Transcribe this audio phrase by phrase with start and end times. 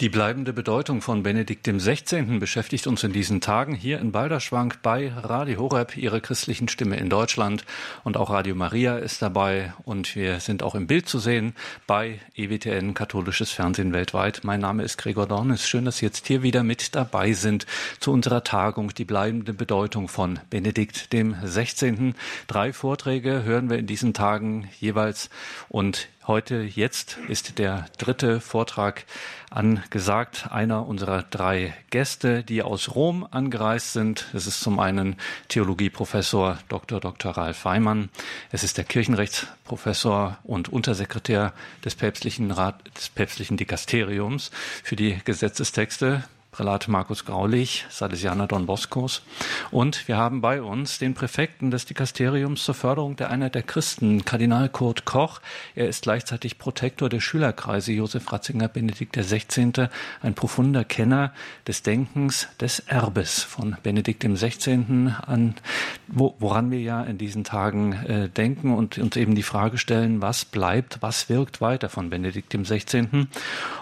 [0.00, 2.38] Die bleibende Bedeutung von Benedikt XVI.
[2.38, 7.10] beschäftigt uns in diesen Tagen hier in Balderschwang bei Radio Horeb, ihre christlichen Stimme in
[7.10, 7.64] Deutschland.
[8.04, 9.74] Und auch Radio Maria ist dabei.
[9.84, 11.52] Und wir sind auch im Bild zu sehen
[11.88, 14.42] bei EWTN, katholisches Fernsehen weltweit.
[14.44, 15.68] Mein Name ist Gregor Dornis.
[15.68, 17.66] Schön, dass Sie jetzt hier wieder mit dabei sind
[17.98, 22.14] zu unserer Tagung, die bleibende Bedeutung von Benedikt XVI.
[22.46, 25.28] Drei Vorträge hören wir in diesen Tagen jeweils.
[25.68, 29.06] Und Heute, jetzt ist der dritte Vortrag
[29.48, 30.48] angesagt.
[30.50, 34.26] Einer unserer drei Gäste, die aus Rom angereist sind.
[34.34, 35.16] Es ist zum einen
[35.48, 37.00] Theologieprofessor Dr.
[37.00, 37.32] Dr.
[37.32, 38.10] Ralf Weimann.
[38.52, 44.50] Es ist der Kirchenrechtsprofessor und Untersekretär des päpstlichen Rat, des päpstlichen Dikasteriums
[44.84, 49.22] für die Gesetzestexte Prälat Markus Graulich, Salesianer Don Boscos.
[49.70, 54.24] Und wir haben bei uns den Präfekten des Dikasteriums zur Förderung der Einheit der Christen,
[54.24, 55.40] Kardinal Kurt Koch.
[55.74, 59.88] Er ist gleichzeitig Protektor der Schülerkreise Josef Ratzinger Benedikt XVI.,
[60.22, 61.32] ein profunder Kenner
[61.66, 65.54] des Denkens des Erbes von Benedikt XVI., an,
[66.08, 70.22] wo, woran wir ja in diesen Tagen äh, denken und uns eben die Frage stellen,
[70.22, 73.26] was bleibt, was wirkt weiter von Benedikt XVI.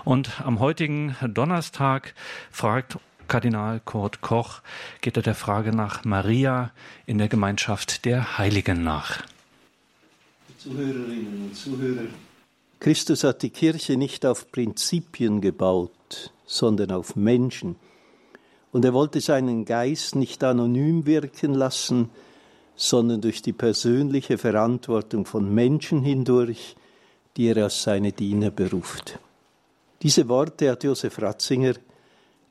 [0.04, 2.12] Und am heutigen Donnerstag
[2.56, 4.62] fragt Kardinal Kurt Koch,
[5.02, 6.70] geht er der Frage nach Maria
[7.04, 9.22] in der Gemeinschaft der Heiligen nach.
[10.56, 12.08] Zuhörerinnen und Zuhörer,
[12.80, 17.76] Christus hat die Kirche nicht auf Prinzipien gebaut, sondern auf Menschen.
[18.72, 22.08] Und er wollte seinen Geist nicht anonym wirken lassen,
[22.74, 26.74] sondern durch die persönliche Verantwortung von Menschen hindurch,
[27.36, 29.18] die er als seine Diener beruft.
[30.02, 31.74] Diese Worte hat Josef Ratzinger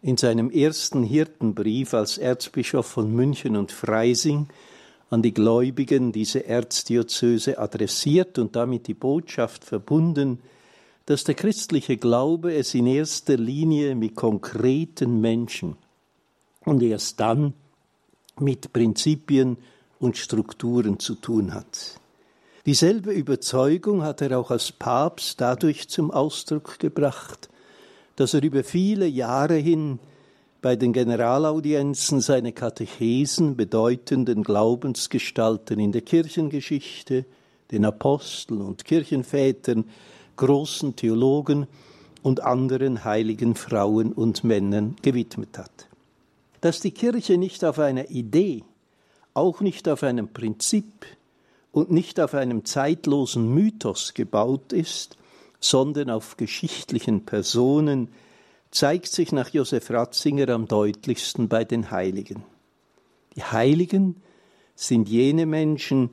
[0.02, 4.48] in seinem ersten Hirtenbrief als Erzbischof von München und Freising
[5.10, 10.40] an die Gläubigen dieser Erzdiözese adressiert und damit die Botschaft verbunden,
[11.06, 15.78] dass der christliche Glaube es in erster Linie mit konkreten Menschen
[16.66, 17.54] und erst dann
[18.40, 19.58] mit Prinzipien
[20.00, 22.00] und Strukturen zu tun hat.
[22.66, 27.50] Dieselbe Überzeugung hat er auch als Papst dadurch zum Ausdruck gebracht,
[28.16, 30.00] dass er über viele Jahre hin
[30.62, 37.26] bei den Generalaudienzen seine Katechesen bedeutenden Glaubensgestalten in der Kirchengeschichte,
[37.72, 39.86] den Aposteln und Kirchenvätern,
[40.38, 41.68] großen Theologen
[42.24, 45.88] und anderen heiligen Frauen und Männern gewidmet hat.
[46.62, 48.64] Dass die Kirche nicht auf einer Idee,
[49.36, 51.06] auch nicht auf einem Prinzip
[51.72, 55.18] und nicht auf einem zeitlosen Mythos gebaut ist,
[55.70, 58.10] sondern auf geschichtlichen Personen,
[58.72, 62.44] zeigt sich nach Josef Ratzinger am deutlichsten bei den Heiligen.
[63.36, 64.18] Die Heiligen
[64.76, 66.12] sind jene Menschen,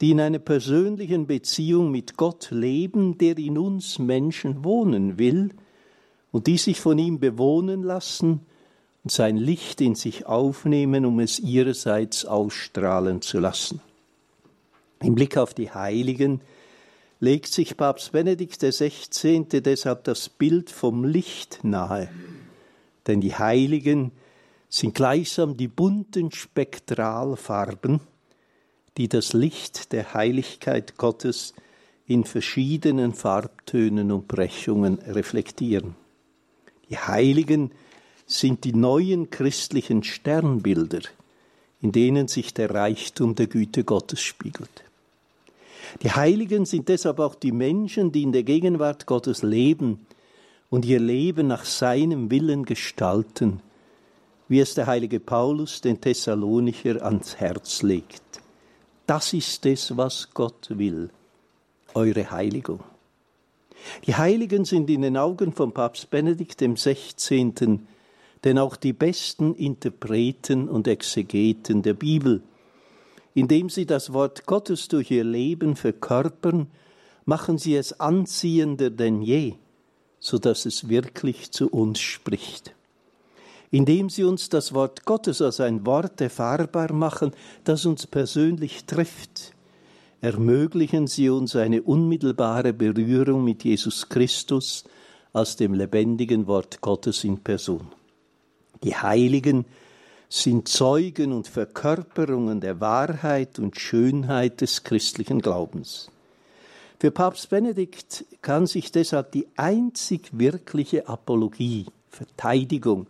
[0.00, 5.50] die in einer persönlichen Beziehung mit Gott leben, der in uns Menschen wohnen will
[6.32, 8.40] und die sich von ihm bewohnen lassen
[9.04, 13.80] und sein Licht in sich aufnehmen, um es ihrerseits ausstrahlen zu lassen.
[15.00, 16.40] Im Blick auf die Heiligen
[17.22, 19.46] legt sich Papst Benedikt XVI.
[19.48, 22.10] deshalb das Bild vom Licht nahe.
[23.06, 24.10] Denn die Heiligen
[24.68, 28.00] sind gleichsam die bunten Spektralfarben,
[28.96, 31.54] die das Licht der Heiligkeit Gottes
[32.06, 35.94] in verschiedenen Farbtönen und Brechungen reflektieren.
[36.90, 37.70] Die Heiligen
[38.26, 41.02] sind die neuen christlichen Sternbilder,
[41.80, 44.82] in denen sich der Reichtum der Güte Gottes spiegelt.
[46.00, 50.06] Die Heiligen sind deshalb auch die Menschen, die in der Gegenwart Gottes leben
[50.70, 53.60] und ihr Leben nach seinem Willen gestalten,
[54.48, 58.22] wie es der heilige Paulus den Thessalonicher ans Herz legt.
[59.06, 61.10] Das ist es, was Gott will,
[61.94, 62.80] eure Heiligung.
[64.06, 67.80] Die Heiligen sind in den Augen von Papst Benedikt XVI.
[68.44, 72.42] denn auch die besten Interpreten und Exegeten der Bibel,
[73.34, 76.68] indem sie das Wort Gottes durch ihr Leben verkörpern,
[77.24, 79.54] machen sie es anziehender denn je,
[80.18, 82.74] so dass es wirklich zu uns spricht.
[83.70, 87.32] Indem sie uns das Wort Gottes als ein Wort erfahrbar machen,
[87.64, 89.54] das uns persönlich trifft,
[90.20, 94.84] ermöglichen sie uns eine unmittelbare Berührung mit Jesus Christus
[95.32, 97.88] als dem lebendigen Wort Gottes in Person.
[98.84, 99.64] Die Heiligen
[100.32, 106.10] sind Zeugen und Verkörperungen der Wahrheit und Schönheit des christlichen Glaubens.
[106.98, 113.08] Für Papst Benedikt kann sich deshalb die einzig wirkliche Apologie, Verteidigung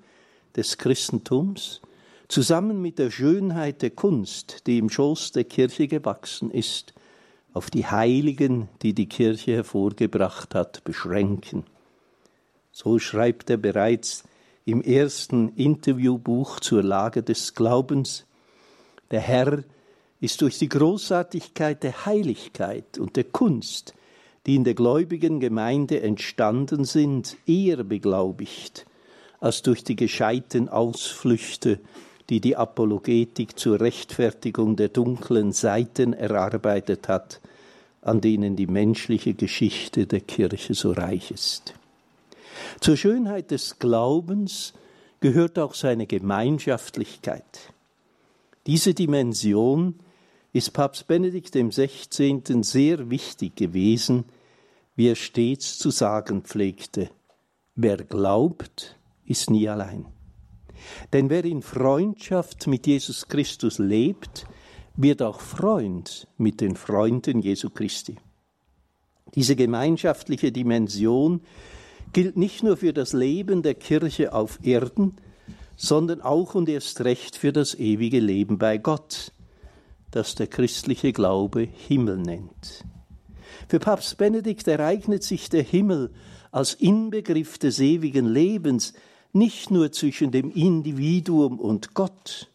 [0.57, 1.81] des Christentums
[2.27, 6.93] zusammen mit der Schönheit der Kunst, die im Schoß der Kirche gewachsen ist,
[7.53, 11.63] auf die Heiligen, die die Kirche hervorgebracht hat, beschränken.
[12.73, 14.25] So schreibt er bereits
[14.65, 18.27] im ersten Interviewbuch zur Lage des Glaubens.
[19.11, 19.65] Der Herr
[20.21, 23.95] ist durch die Großartigkeit der Heiligkeit und der Kunst,
[24.47, 28.87] die in der gläubigen Gemeinde entstanden sind, eher beglaubigt,
[29.41, 31.81] als durch die gescheiten Ausflüchte,
[32.31, 37.41] die die Apologetik zur Rechtfertigung der dunklen Seiten erarbeitet hat,
[38.01, 41.75] an denen die menschliche Geschichte der Kirche so reich ist.
[42.81, 44.75] Zur Schönheit des Glaubens
[45.21, 47.73] gehört auch seine Gemeinschaftlichkeit.
[48.67, 49.97] Diese Dimension
[50.53, 52.43] ist Papst Benedikt XVI.
[52.63, 54.25] sehr wichtig gewesen,
[54.97, 57.11] wie er stets zu sagen pflegte.
[57.75, 60.07] Wer glaubt, ist nie allein.
[61.13, 64.47] Denn wer in Freundschaft mit Jesus Christus lebt,
[64.97, 68.17] wird auch Freund mit den Freunden Jesu Christi.
[69.35, 71.41] Diese gemeinschaftliche Dimension
[72.13, 75.17] gilt nicht nur für das Leben der Kirche auf Erden,
[75.77, 79.33] sondern auch und erst recht für das ewige Leben bei Gott,
[80.11, 82.85] das der christliche Glaube Himmel nennt.
[83.69, 86.11] Für Papst Benedikt ereignet sich der Himmel
[86.51, 88.93] als Inbegriff des ewigen Lebens
[89.33, 92.51] nicht nur zwischen dem Individuum und Gott,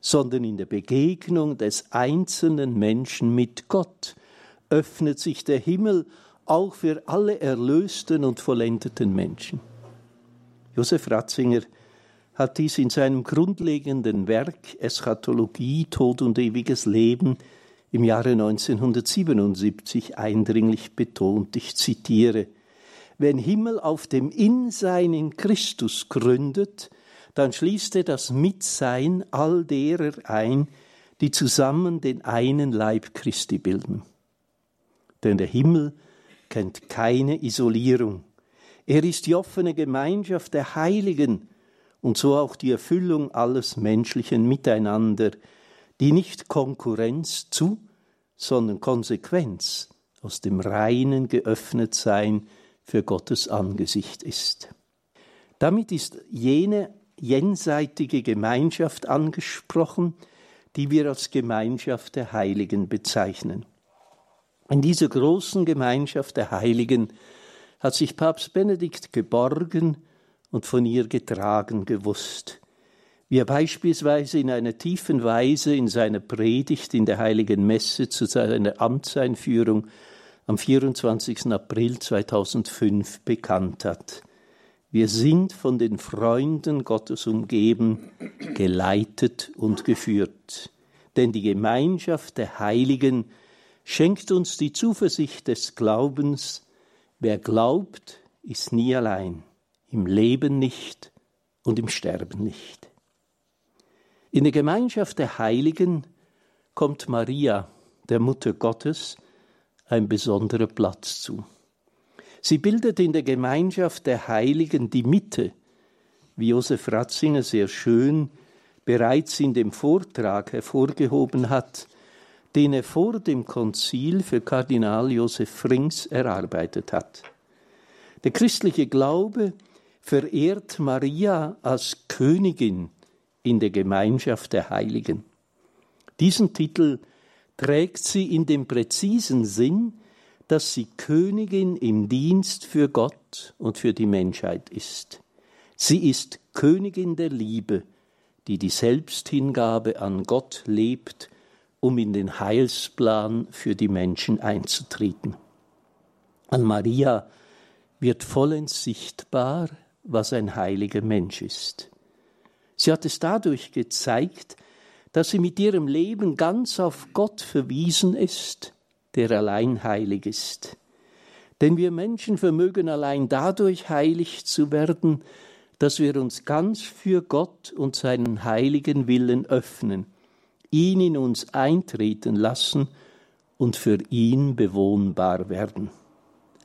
[0.00, 4.14] sondern in der Begegnung des einzelnen Menschen mit Gott
[4.70, 6.06] öffnet sich der Himmel
[6.46, 9.60] auch für alle erlösten und vollendeten Menschen.
[10.76, 11.62] Josef Ratzinger
[12.34, 17.38] hat dies in seinem grundlegenden Werk Eschatologie, Tod und ewiges Leben
[17.92, 21.54] im Jahre 1977 eindringlich betont.
[21.54, 22.48] Ich zitiere
[23.18, 26.90] Wenn Himmel auf dem Insein in Christus gründet,
[27.34, 30.68] dann schließt er das Mitsein all derer ein,
[31.20, 34.02] die zusammen den einen Leib Christi bilden.
[35.22, 35.94] Denn der Himmel
[36.54, 38.22] kennt keine Isolierung.
[38.86, 41.48] Er ist die offene Gemeinschaft der Heiligen,
[42.00, 45.32] und so auch die Erfüllung alles menschlichen Miteinander,
[45.98, 47.80] die nicht Konkurrenz zu,
[48.36, 49.88] sondern Konsequenz
[50.22, 52.46] aus dem reinen Geöffnetsein
[52.84, 54.68] für Gottes Angesicht ist.
[55.58, 60.14] Damit ist jene jenseitige Gemeinschaft angesprochen,
[60.76, 63.66] die wir als Gemeinschaft der Heiligen bezeichnen.
[64.70, 67.08] In dieser großen Gemeinschaft der Heiligen
[67.80, 69.98] hat sich Papst Benedikt geborgen
[70.50, 72.60] und von ihr getragen gewusst,
[73.28, 78.24] wie er beispielsweise in einer tiefen Weise in seiner Predigt in der heiligen Messe zu
[78.24, 79.88] seiner Amtseinführung
[80.46, 81.46] am 24.
[81.52, 84.22] April 2005 bekannt hat.
[84.90, 88.10] Wir sind von den Freunden Gottes umgeben,
[88.54, 90.70] geleitet und geführt.
[91.16, 93.26] Denn die Gemeinschaft der Heiligen
[93.84, 96.66] schenkt uns die Zuversicht des Glaubens.
[97.20, 99.42] Wer glaubt, ist nie allein
[99.88, 101.12] im Leben nicht
[101.62, 102.90] und im Sterben nicht.
[104.30, 106.04] In der Gemeinschaft der Heiligen
[106.74, 107.70] kommt Maria,
[108.08, 109.16] der Mutter Gottes,
[109.86, 111.44] ein besonderer Platz zu.
[112.40, 115.52] Sie bildet in der Gemeinschaft der Heiligen die Mitte,
[116.36, 118.30] wie Josef Ratzinger sehr schön
[118.84, 121.86] bereits in dem Vortrag hervorgehoben hat,
[122.54, 127.22] den er vor dem Konzil für Kardinal Josef Frings erarbeitet hat.
[128.22, 129.52] Der christliche Glaube
[130.00, 132.90] verehrt Maria als Königin
[133.42, 135.24] in der Gemeinschaft der Heiligen.
[136.20, 137.00] Diesen Titel
[137.56, 139.94] trägt sie in dem präzisen Sinn,
[140.48, 145.20] dass sie Königin im Dienst für Gott und für die Menschheit ist.
[145.76, 147.82] Sie ist Königin der Liebe,
[148.46, 151.30] die die Selbsthingabe an Gott lebt,
[151.84, 155.36] um in den Heilsplan für die Menschen einzutreten.
[156.48, 157.26] An Maria
[158.00, 159.68] wird vollends sichtbar,
[160.02, 161.90] was ein heiliger Mensch ist.
[162.74, 164.56] Sie hat es dadurch gezeigt,
[165.12, 168.72] dass sie mit ihrem Leben ganz auf Gott verwiesen ist,
[169.14, 170.78] der allein heilig ist.
[171.60, 175.22] Denn wir Menschen vermögen allein dadurch heilig zu werden,
[175.78, 180.06] dass wir uns ganz für Gott und seinen heiligen Willen öffnen,
[180.74, 182.88] ihn in uns eintreten lassen
[183.58, 185.88] und für ihn bewohnbar werden.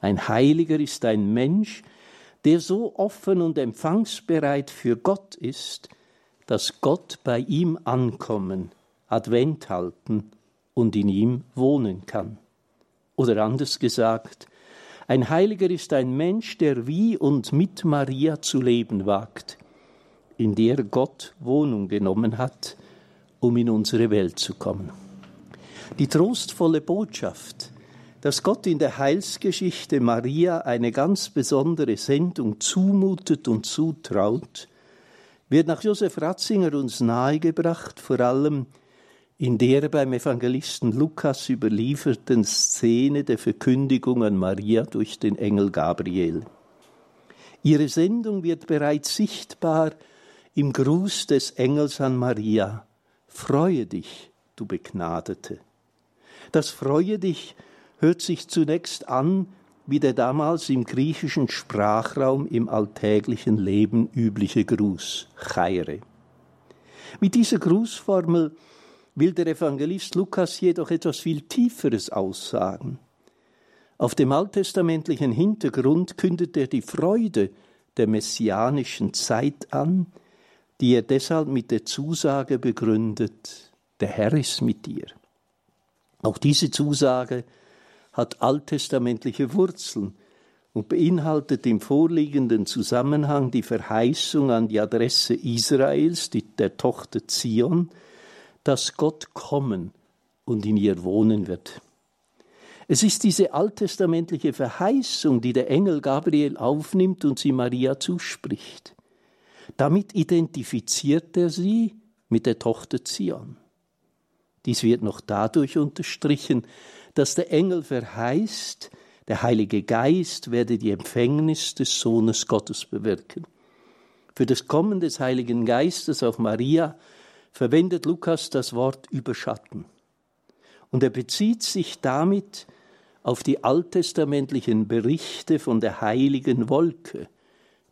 [0.01, 1.84] Ein Heiliger ist ein Mensch,
[2.44, 5.89] der so offen und empfangsbereit für Gott ist,
[6.48, 8.72] dass Gott bei ihm ankommen,
[9.08, 10.32] Advent halten
[10.74, 12.39] und in ihm wohnen kann.
[13.16, 14.48] Oder anders gesagt,
[15.08, 19.60] ein Heiliger ist ein Mensch, der wie und mit Maria zu leben wagt,
[20.38, 22.75] in der Gott Wohnung genommen hat,
[23.39, 24.91] um in unsere Welt zu kommen.
[25.98, 27.72] Die trostvolle Botschaft,
[28.22, 34.67] dass Gott in der Heilsgeschichte Maria eine ganz besondere Sendung zumutet und zutraut,
[35.50, 38.67] wird nach Josef Ratzinger uns nahegebracht, vor allem
[39.38, 46.43] in der beim Evangelisten Lukas überlieferten Szene der Verkündigung an Maria durch den Engel Gabriel.
[47.63, 49.91] Ihre Sendung wird bereits sichtbar
[50.55, 52.86] im Gruß des Engels an Maria.
[53.30, 55.60] Freue dich, du Begnadete.
[56.52, 57.56] Das Freue dich
[58.00, 59.48] hört sich zunächst an
[59.86, 66.00] wie der damals im griechischen Sprachraum im alltäglichen Leben übliche Gruß, Chaire.
[67.20, 68.56] Mit dieser Grußformel
[69.16, 73.00] will der Evangelist Lukas jedoch etwas viel Tieferes aussagen.
[73.98, 77.50] Auf dem alttestamentlichen Hintergrund kündet er die Freude
[77.98, 80.06] der messianischen Zeit an,
[80.82, 85.08] die er deshalb mit der Zusage begründet, der Herr ist mit dir.
[86.22, 87.44] Auch diese Zusage
[88.14, 90.16] hat alttestamentliche Wurzeln
[90.74, 97.90] und beinhaltet im vorliegenden Zusammenhang die Verheißung an die Adresse Israels, die, der Tochter Zion,
[98.64, 99.92] dass Gott kommen
[100.46, 101.82] und in ihr wohnen wird.
[102.88, 108.96] Es ist diese alttestamentliche Verheißung, die der Engel Gabriel aufnimmt und sie Maria zuspricht.
[109.80, 111.96] Damit identifiziert er sie
[112.28, 113.56] mit der Tochter Zion.
[114.66, 116.68] Dies wird noch dadurch unterstrichen,
[117.14, 118.92] dass der Engel verheißt,
[119.30, 123.48] der Heilige Geist werde die Empfängnis des Sohnes Gottes bewirken.
[124.36, 126.98] Für das Kommen des Heiligen Geistes auf Maria
[127.54, 129.86] verwendet Lukas das Wort überschatten.
[130.92, 132.68] Und er bezieht sich damit
[133.24, 137.30] auf die alttestamentlichen Berichte von der heiligen Wolke,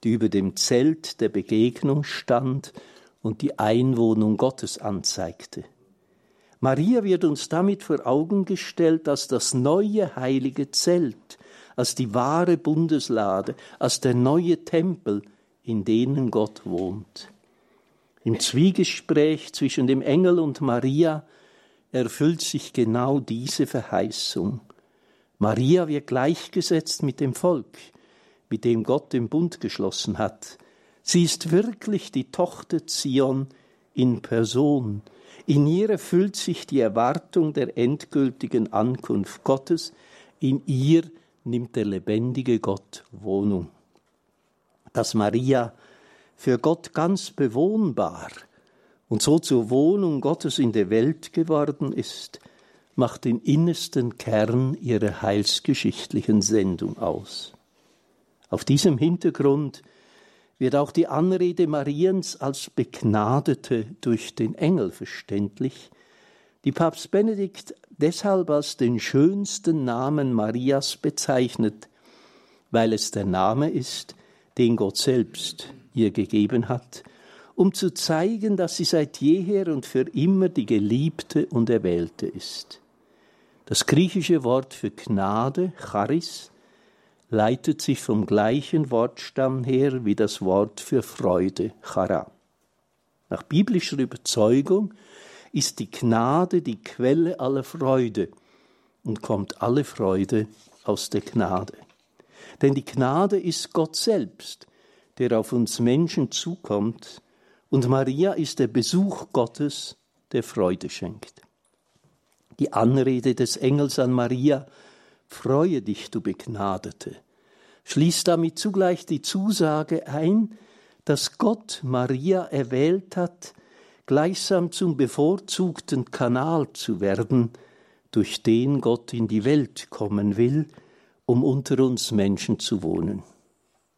[0.07, 2.71] die über dem Zelt der Begegnung stand
[3.21, 5.65] und die Einwohnung Gottes anzeigte.
[6.61, 11.37] Maria wird uns damit vor Augen gestellt als das neue heilige Zelt,
[11.75, 15.23] als die wahre Bundeslade, als der neue Tempel,
[15.61, 17.29] in denen Gott wohnt.
[18.23, 21.25] Im Zwiegespräch zwischen dem Engel und Maria
[21.91, 24.61] erfüllt sich genau diese Verheißung.
[25.37, 27.77] Maria wird gleichgesetzt mit dem Volk,
[28.49, 30.57] mit dem Gott den Bund geschlossen hat.
[31.01, 33.47] Sie ist wirklich die Tochter Zion
[33.93, 35.01] in Person,
[35.47, 39.93] in ihr erfüllt sich die Erwartung der endgültigen Ankunft Gottes,
[40.41, 41.03] in ihr
[41.45, 43.69] nimmt der lebendige Gott Wohnung.
[44.91, 45.73] Dass Maria
[46.35, 48.27] für Gott ganz bewohnbar
[49.07, 52.41] und so zur Wohnung Gottes in der Welt geworden ist,
[52.95, 57.53] macht den innersten Kern ihrer heilsgeschichtlichen Sendung aus.
[58.49, 59.81] Auf diesem Hintergrund
[60.59, 65.91] wird auch die Anrede Mariens als Begnadete durch den Engel verständlich,
[66.63, 71.87] die Papst Benedikt deshalb als den schönsten Namen Marias bezeichnet,
[72.71, 74.15] weil es der Name ist,
[74.57, 77.03] den Gott selbst ihr gegeben hat,
[77.55, 82.81] um zu zeigen, dass sie seit jeher und für immer die Geliebte und Erwählte ist.
[83.65, 86.51] Das griechische Wort für Gnade, Charis,
[87.29, 92.31] leitet sich vom gleichen Wortstamm her wie das Wort für Freude, Chara.
[93.29, 94.93] Nach biblischer Überzeugung
[95.51, 98.29] ist die Gnade die Quelle aller Freude
[99.03, 100.47] und kommt alle Freude
[100.83, 101.73] aus der Gnade.
[102.61, 104.67] Denn die Gnade ist Gott selbst,
[105.17, 107.21] der auf uns Menschen zukommt,
[107.69, 109.97] und Maria ist der Besuch Gottes,
[110.31, 111.41] der Freude schenkt.
[112.59, 114.65] Die Anrede des Engels an Maria
[115.27, 117.15] Freue dich, du Begnadete,
[117.83, 120.57] schließt damit zugleich die Zusage ein,
[121.05, 123.53] dass Gott Maria erwählt hat,
[124.05, 127.51] gleichsam zum bevorzugten Kanal zu werden,
[128.11, 130.67] durch den Gott in die Welt kommen will,
[131.25, 133.23] um unter uns Menschen zu wohnen.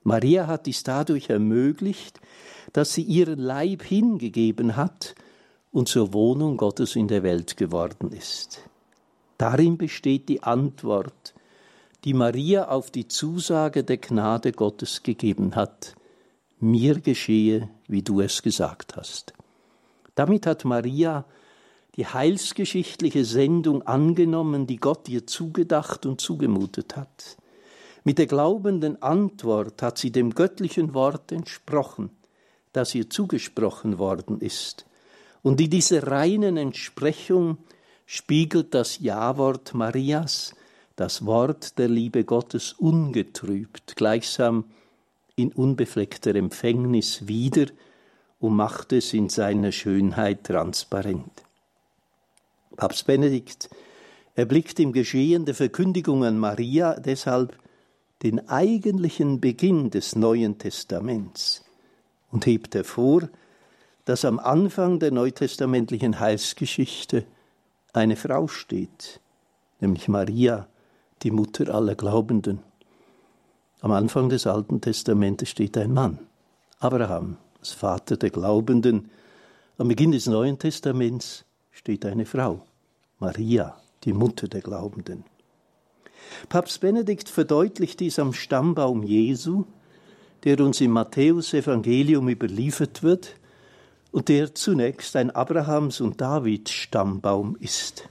[0.03, 2.19] Maria hat dies dadurch ermöglicht,
[2.73, 5.15] dass sie ihren Leib hingegeben hat
[5.71, 8.68] und zur Wohnung Gottes in der Welt geworden ist.
[9.39, 11.33] Darin besteht die Antwort,
[12.03, 15.95] die Maria auf die Zusage der Gnade Gottes gegeben hat.
[16.59, 19.33] Mir geschehe, wie du es gesagt hast.
[20.15, 21.23] Damit hat Maria
[21.95, 27.37] die heilsgeschichtliche Sendung angenommen, die Gott ihr zugedacht und zugemutet hat.
[28.03, 32.09] Mit der glaubenden Antwort hat sie dem göttlichen Wort entsprochen,
[32.73, 34.85] das ihr zugesprochen worden ist.
[35.43, 37.57] Und in dieser reinen Entsprechung
[38.11, 40.55] spiegelt das Ja-Wort Marias
[40.95, 44.63] das Wort der Liebe Gottes ungetrübt, gleichsam
[45.35, 47.67] in unbefleckter Empfängnis wieder
[48.39, 51.43] und macht es in seiner Schönheit transparent.
[52.77, 53.69] Papst Benedikt
[54.33, 57.55] Er blickt im Geschehen der Verkündigung an Maria deshalb
[58.23, 61.63] den eigentlichen Beginn des Neuen Testaments
[62.31, 63.29] und hebt hervor,
[64.05, 67.27] dass am Anfang der neutestamentlichen Heilsgeschichte
[67.93, 69.19] eine Frau steht,
[69.79, 70.67] nämlich Maria,
[71.23, 72.59] die Mutter aller Glaubenden.
[73.81, 76.19] Am Anfang des Alten Testamentes steht ein Mann,
[76.79, 79.09] Abraham, als Vater der Glaubenden.
[79.77, 82.61] Am Beginn des Neuen Testaments steht eine Frau,
[83.19, 85.23] Maria, die Mutter der Glaubenden.
[86.49, 89.65] Papst Benedikt verdeutlicht dies am Stammbaum Jesu,
[90.43, 93.38] der uns im Matthäusevangelium überliefert wird
[94.11, 98.09] und der zunächst ein Abrahams- und Davids Stammbaum ist.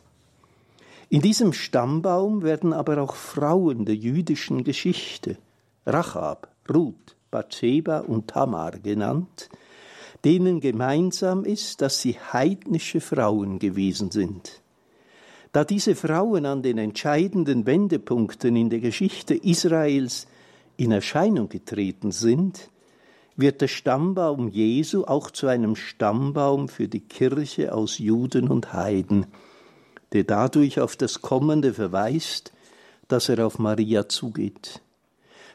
[1.10, 5.38] In diesem Stammbaum werden aber auch Frauen der jüdischen Geschichte,
[5.86, 9.48] Rachab, Ruth, Bathsheba und Tamar genannt,
[10.24, 14.60] denen gemeinsam ist, dass sie heidnische Frauen gewesen sind.
[15.52, 20.26] Da diese Frauen an den entscheidenden Wendepunkten in der Geschichte Israels
[20.76, 22.70] in Erscheinung getreten sind,
[23.38, 29.26] wird der Stammbaum Jesu auch zu einem Stammbaum für die Kirche aus Juden und Heiden,
[30.12, 32.52] der dadurch auf das Kommende verweist,
[33.06, 34.82] dass er auf Maria zugeht.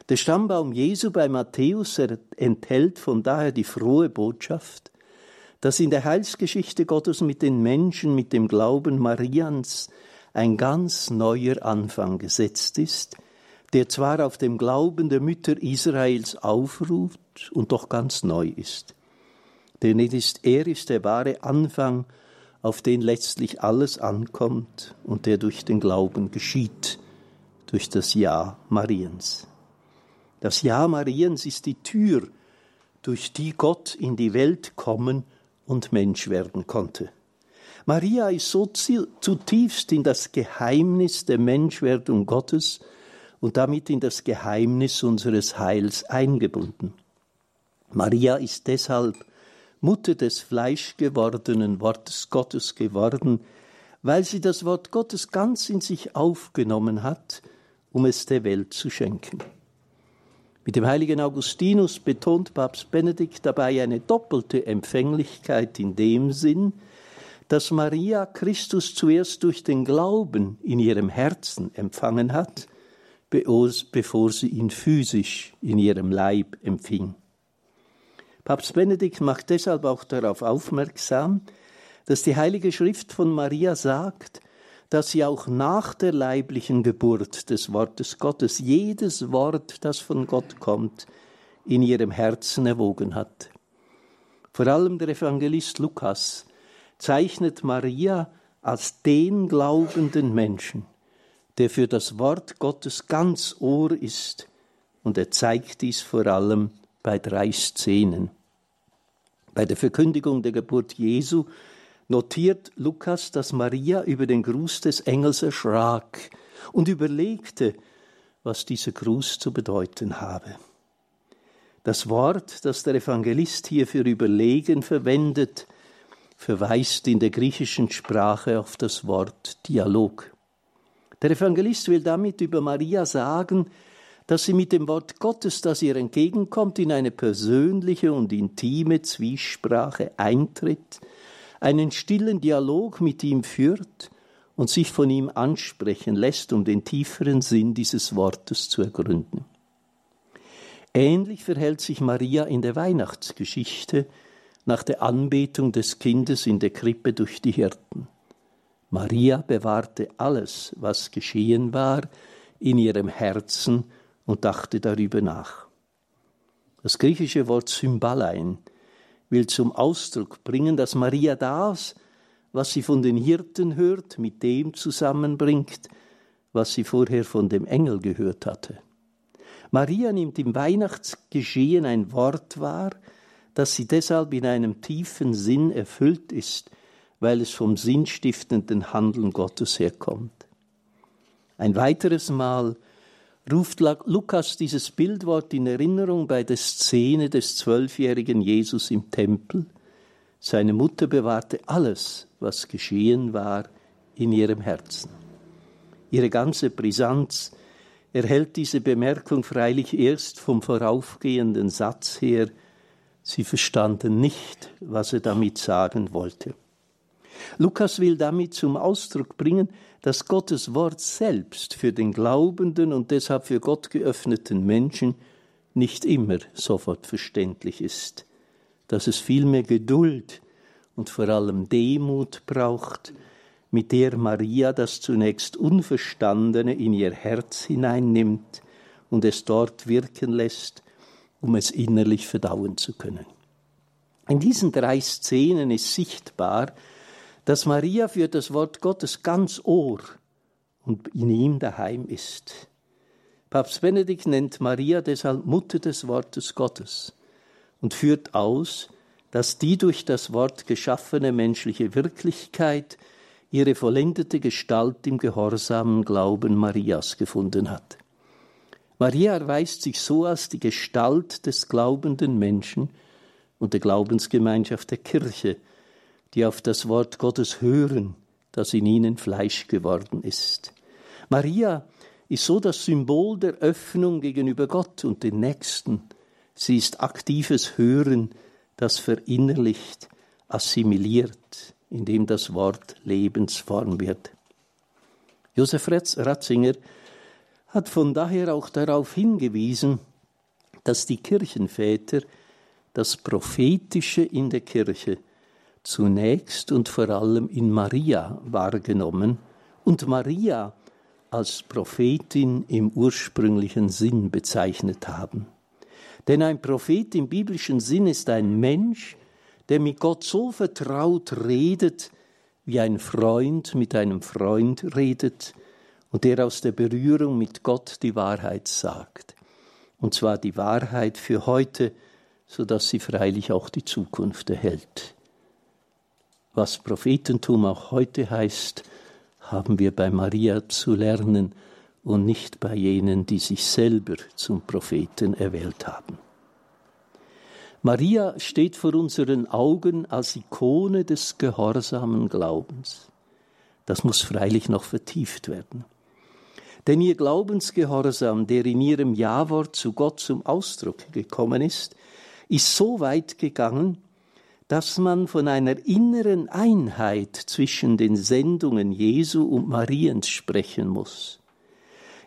[0.08, 2.00] Der Stammbaum Jesu bei Matthäus
[2.36, 4.90] enthält von daher die frohe Botschaft,
[5.60, 9.90] dass in der Heilsgeschichte Gottes mit den Menschen, mit dem Glauben Marians
[10.32, 13.18] ein ganz neuer Anfang gesetzt ist,
[13.74, 16.36] der zwar auf dem Glauben der Mütter Israels
[17.52, 18.94] und doch ganz neu ist.
[19.82, 22.06] Denn ist, er ist der wahre Anfang,
[22.62, 26.98] auf den letztlich alles ankommt und der durch den Glauben geschieht,
[27.66, 29.46] durch das Ja Mariens.
[30.40, 32.26] Das Ja Mariens ist die Tür,
[33.02, 35.24] durch die Gott in die Welt kommen
[35.66, 37.10] und Mensch werden konnte.
[37.86, 42.80] Maria ist so zutiefst in das Geheimnis der Menschwerdung Gottes
[43.40, 46.94] und damit in das Geheimnis unseres Heils eingebunden.
[47.94, 49.24] Maria ist deshalb
[49.80, 53.40] Mutter des fleischgewordenen Wortes Gottes geworden,
[54.02, 57.42] weil sie das Wort Gottes ganz in sich aufgenommen hat,
[57.92, 59.38] um es der Welt zu schenken.
[60.66, 66.72] Mit dem heiligen Augustinus betont Papst Benedikt dabei eine doppelte Empfänglichkeit in dem Sinn,
[67.48, 72.66] dass Maria Christus zuerst durch den Glauben in ihrem Herzen empfangen hat,
[73.28, 77.14] bevor sie ihn physisch in ihrem Leib empfing.
[78.44, 81.40] Papst Benedikt macht deshalb auch darauf aufmerksam,
[82.04, 84.40] dass die Heilige Schrift von Maria sagt,
[84.90, 90.60] dass sie auch nach der leiblichen Geburt des Wortes Gottes jedes Wort, das von Gott
[90.60, 91.06] kommt,
[91.64, 93.48] in ihrem Herzen erwogen hat.
[94.52, 96.44] Vor allem der Evangelist Lukas
[96.98, 98.30] zeichnet Maria
[98.60, 100.84] als den glaubenden Menschen,
[101.56, 104.48] der für das Wort Gottes ganz Ohr ist,
[105.02, 106.70] und er zeigt dies vor allem
[107.04, 108.30] bei drei Szenen.
[109.54, 111.44] Bei der Verkündigung der Geburt Jesu
[112.08, 116.30] notiert Lukas, dass Maria über den Gruß des Engels erschrak
[116.72, 117.74] und überlegte,
[118.42, 120.56] was dieser Gruß zu bedeuten habe.
[121.84, 125.66] Das Wort, das der Evangelist hier für überlegen verwendet,
[126.38, 130.32] verweist in der griechischen Sprache auf das Wort Dialog.
[131.20, 133.70] Der Evangelist will damit über Maria sagen,
[134.26, 140.12] dass sie mit dem Wort Gottes, das ihr entgegenkommt, in eine persönliche und intime Zwiesprache
[140.16, 141.00] eintritt,
[141.60, 144.10] einen stillen Dialog mit ihm führt
[144.56, 149.44] und sich von ihm ansprechen lässt, um den tieferen Sinn dieses Wortes zu ergründen.
[150.94, 154.06] Ähnlich verhält sich Maria in der Weihnachtsgeschichte
[154.64, 158.06] nach der Anbetung des Kindes in der Krippe durch die Hirten.
[158.90, 162.02] Maria bewahrte alles, was geschehen war,
[162.60, 163.84] in ihrem Herzen
[164.26, 165.66] und dachte darüber nach.
[166.82, 168.58] Das griechische Wort Symbalein
[169.30, 171.94] will zum Ausdruck bringen, dass Maria das,
[172.52, 175.88] was sie von den Hirten hört, mit dem zusammenbringt,
[176.52, 178.78] was sie vorher von dem Engel gehört hatte.
[179.70, 182.90] Maria nimmt im Weihnachtsgeschehen ein Wort wahr,
[183.54, 186.70] das sie deshalb in einem tiefen Sinn erfüllt ist,
[187.18, 190.46] weil es vom sinnstiftenden Handeln Gottes herkommt.
[191.56, 192.76] Ein weiteres Mal
[193.50, 199.66] ruft Lukas dieses Bildwort in Erinnerung bei der Szene des zwölfjährigen Jesus im Tempel.
[200.40, 203.64] Seine Mutter bewahrte alles, was geschehen war,
[204.16, 205.10] in ihrem Herzen.
[206.10, 207.52] Ihre ganze Brisanz
[208.12, 212.48] erhält diese Bemerkung freilich erst vom voraufgehenden Satz her,
[213.22, 216.54] sie verstanden nicht, was er damit sagen wollte.
[217.58, 219.68] Lukas will damit zum Ausdruck bringen,
[220.04, 225.14] dass Gottes Wort selbst für den glaubenden und deshalb für Gott geöffneten Menschen
[225.72, 228.26] nicht immer sofort verständlich ist,
[228.86, 230.42] dass es vielmehr Geduld
[230.94, 233.14] und vor allem Demut braucht,
[233.70, 238.60] mit der Maria das zunächst Unverstandene in ihr Herz hineinnimmt
[239.08, 240.82] und es dort wirken lässt,
[241.40, 243.24] um es innerlich verdauen zu können.
[244.28, 246.74] In diesen drei Szenen ist sichtbar,
[247.44, 250.00] dass Maria für das Wort Gottes ganz Ohr
[250.84, 252.68] und in ihm daheim ist.
[253.50, 257.12] Papst Benedikt nennt Maria deshalb Mutter des Wortes Gottes
[257.80, 258.88] und führt aus,
[259.30, 262.98] dass die durch das Wort geschaffene menschliche Wirklichkeit
[263.50, 267.98] ihre vollendete Gestalt im gehorsamen Glauben Marias gefunden hat.
[268.98, 272.90] Maria erweist sich so als die Gestalt des glaubenden Menschen
[273.58, 275.56] und der Glaubensgemeinschaft der Kirche,
[276.34, 278.16] die auf das Wort Gottes hören,
[278.52, 280.72] das in ihnen Fleisch geworden ist.
[281.28, 281.86] Maria
[282.28, 286.02] ist so das Symbol der Öffnung gegenüber Gott und den Nächsten.
[286.54, 288.30] Sie ist aktives Hören,
[288.76, 290.08] das verinnerlicht,
[290.48, 294.30] assimiliert, indem das Wort Lebensform wird.
[295.54, 296.74] Josef Ratzinger
[297.68, 300.00] hat von daher auch darauf hingewiesen,
[300.82, 302.22] dass die Kirchenväter
[302.92, 305.18] das Prophetische in der Kirche
[305.84, 309.38] zunächst und vor allem in Maria wahrgenommen
[309.84, 310.72] und Maria
[311.30, 315.46] als Prophetin im ursprünglichen Sinn bezeichnet haben.
[316.26, 319.16] Denn ein Prophet im biblischen Sinn ist ein Mensch,
[319.68, 322.10] der mit Gott so vertraut redet,
[322.64, 325.54] wie ein Freund mit einem Freund redet
[326.10, 329.34] und der aus der Berührung mit Gott die Wahrheit sagt.
[330.00, 331.92] Und zwar die Wahrheit für heute,
[332.46, 335.13] so dass sie freilich auch die Zukunft erhält.
[336.54, 338.84] Was Prophetentum auch heute heißt,
[339.40, 341.52] haben wir bei Maria zu lernen
[342.04, 346.18] und nicht bei jenen, die sich selber zum Propheten erwählt haben.
[347.82, 353.08] Maria steht vor unseren Augen als Ikone des gehorsamen Glaubens.
[353.84, 355.84] Das muss freilich noch vertieft werden.
[356.86, 361.96] Denn ihr Glaubensgehorsam, der in ihrem Ja-Wort zu Gott zum Ausdruck gekommen ist,
[362.48, 364.03] ist so weit gegangen,
[364.68, 371.40] dass man von einer inneren Einheit zwischen den Sendungen Jesu und Mariens sprechen muss.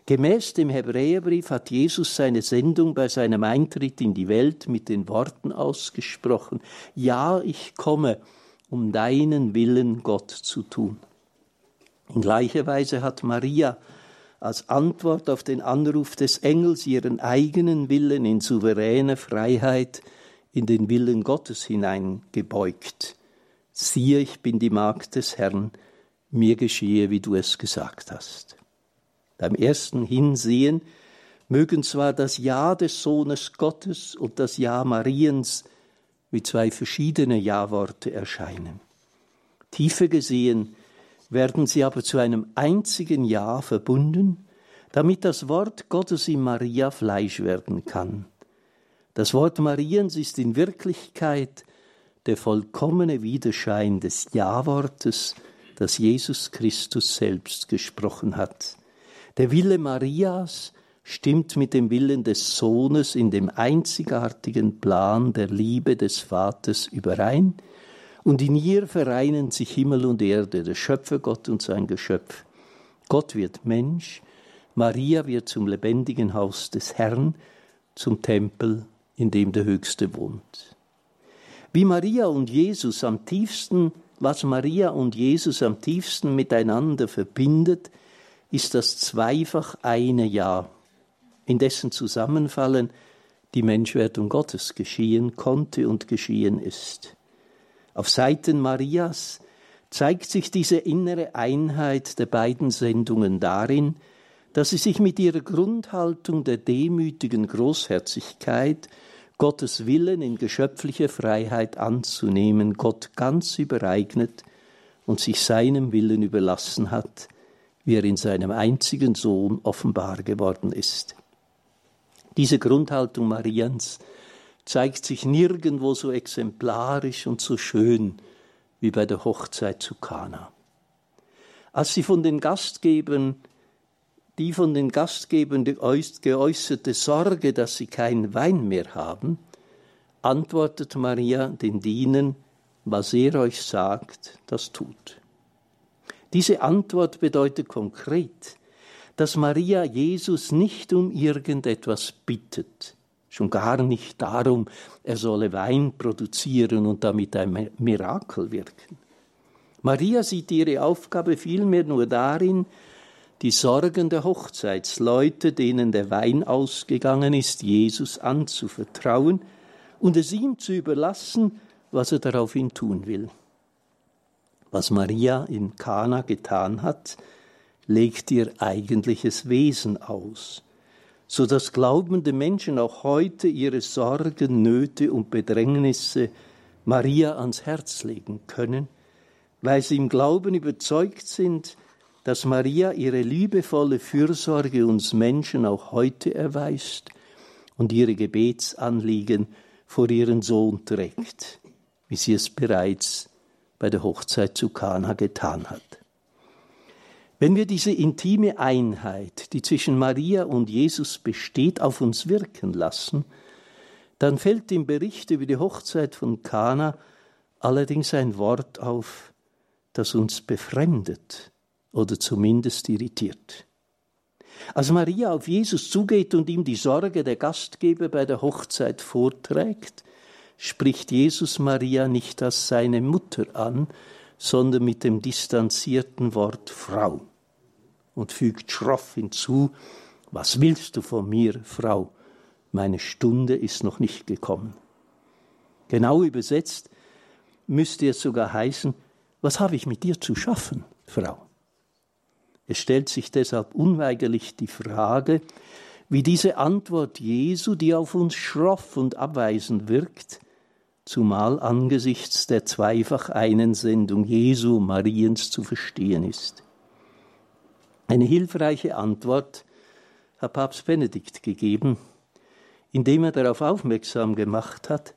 [0.06, 5.06] Gemäß dem Hebräerbrief hat Jesus seine Sendung bei seinem Eintritt in die Welt mit den
[5.08, 6.60] Worten ausgesprochen,
[6.94, 8.18] Ja, ich komme,
[8.70, 10.98] um deinen Willen Gott zu tun.
[12.14, 13.76] In gleicher Weise hat Maria
[14.40, 20.00] als Antwort auf den Anruf des Engels ihren eigenen Willen in souveräne Freiheit
[20.52, 23.16] in den Willen Gottes hineingebeugt.
[23.72, 25.70] Siehe, ich bin die Magd des Herrn,
[26.30, 28.56] mir geschehe, wie du es gesagt hast.
[29.38, 30.82] Beim ersten Hinsehen
[31.48, 35.64] mögen zwar das Ja des Sohnes Gottes und das Ja Mariens
[36.30, 38.80] wie zwei verschiedene Ja-Worte erscheinen.
[39.70, 40.74] Tiefer gesehen
[41.30, 44.46] werden sie aber zu einem einzigen Ja verbunden,
[44.92, 48.26] damit das Wort Gottes in Maria Fleisch werden kann.
[49.18, 51.64] Das Wort Mariens ist in Wirklichkeit
[52.26, 55.34] der vollkommene Widerschein des Ja-Wortes,
[55.74, 58.76] das Jesus Christus selbst gesprochen hat.
[59.36, 65.96] Der Wille Marias stimmt mit dem Willen des Sohnes in dem einzigartigen Plan der Liebe
[65.96, 67.54] des Vaters überein,
[68.22, 72.44] und in ihr vereinen sich Himmel und Erde, der Schöpfergott und sein Geschöpf.
[73.08, 74.22] Gott wird Mensch,
[74.76, 77.34] Maria wird zum lebendigen Haus des Herrn,
[77.96, 78.86] zum Tempel
[79.18, 80.76] in dem der Höchste wohnt.
[81.72, 87.90] Wie Maria und Jesus am tiefsten, was Maria und Jesus am tiefsten miteinander verbindet,
[88.50, 90.70] ist das zweifach eine Ja,
[91.44, 92.90] in dessen Zusammenfallen
[93.54, 97.16] die Menschwerdung Gottes geschehen konnte und geschehen ist.
[97.94, 99.40] Auf Seiten Marias
[99.90, 103.96] zeigt sich diese innere Einheit der beiden Sendungen darin,
[104.52, 108.88] dass sie sich mit ihrer Grundhaltung der demütigen Großherzigkeit
[109.36, 114.42] Gottes Willen in geschöpflicher Freiheit anzunehmen, Gott ganz übereignet
[115.06, 117.28] und sich seinem Willen überlassen hat,
[117.84, 121.14] wie er in seinem einzigen Sohn offenbar geworden ist.
[122.36, 123.98] Diese Grundhaltung Mariens
[124.64, 128.18] zeigt sich nirgendwo so exemplarisch und so schön
[128.80, 130.52] wie bei der Hochzeit zu Kana.
[131.72, 133.36] Als sie von den Gastgebern
[134.38, 139.38] die von den Gastgebern geäußerte Sorge, dass sie keinen Wein mehr haben,
[140.22, 142.36] antwortet Maria den Dienern,
[142.84, 145.20] was er euch sagt, das tut.
[146.32, 148.56] Diese Antwort bedeutet konkret,
[149.16, 152.94] dass Maria Jesus nicht um irgendetwas bittet,
[153.28, 154.66] schon gar nicht darum,
[155.02, 158.98] er solle Wein produzieren und damit ein Mirakel wirken.
[159.82, 162.66] Maria sieht ihre Aufgabe vielmehr nur darin,
[163.42, 169.42] die Sorgen der Hochzeitsleute, denen der Wein ausgegangen ist, Jesus anzuvertrauen
[170.00, 171.60] und es ihm zu überlassen,
[171.92, 173.28] was er daraufhin tun will.
[174.70, 177.16] Was Maria in Kana getan hat,
[177.86, 180.62] legt ihr eigentliches Wesen aus,
[181.26, 186.30] so dass glaubende Menschen auch heute ihre Sorgen, Nöte und Bedrängnisse
[186.84, 188.88] Maria ans Herz legen können,
[189.62, 191.76] weil sie im Glauben überzeugt sind,
[192.28, 197.08] dass Maria ihre liebevolle Fürsorge uns Menschen auch heute erweist
[197.78, 199.46] und ihre Gebetsanliegen
[199.86, 201.58] vor ihren Sohn trägt,
[202.06, 203.30] wie sie es bereits
[203.78, 205.80] bei der Hochzeit zu Kana getan hat.
[207.38, 213.24] Wenn wir diese intime Einheit, die zwischen Maria und Jesus besteht, auf uns wirken lassen,
[214.18, 216.98] dann fällt im Bericht über die Hochzeit von Kana
[217.58, 219.32] allerdings ein Wort auf,
[219.94, 221.52] das uns befremdet
[221.92, 223.66] oder zumindest irritiert.
[224.74, 230.04] Als Maria auf Jesus zugeht und ihm die Sorge der Gastgeber bei der Hochzeit vorträgt,
[230.56, 233.88] spricht Jesus Maria nicht als seine Mutter an,
[234.36, 237.20] sondern mit dem distanzierten Wort Frau
[238.14, 239.70] und fügt schroff hinzu,
[240.30, 242.12] was willst du von mir, Frau?
[242.72, 244.74] Meine Stunde ist noch nicht gekommen.
[245.88, 246.90] Genau übersetzt
[247.66, 248.94] müsste es sogar heißen,
[249.40, 251.47] was habe ich mit dir zu schaffen, Frau?
[252.68, 255.40] Es stellt sich deshalb unweigerlich die Frage,
[256.10, 260.40] wie diese Antwort Jesu, die auf uns schroff und abweisend wirkt,
[261.04, 266.62] zumal angesichts der zweifach einen Sendung Jesu Mariens zu verstehen ist.
[268.06, 269.64] Eine hilfreiche Antwort
[270.38, 271.96] hat Papst Benedikt gegeben,
[272.92, 275.14] indem er darauf aufmerksam gemacht hat,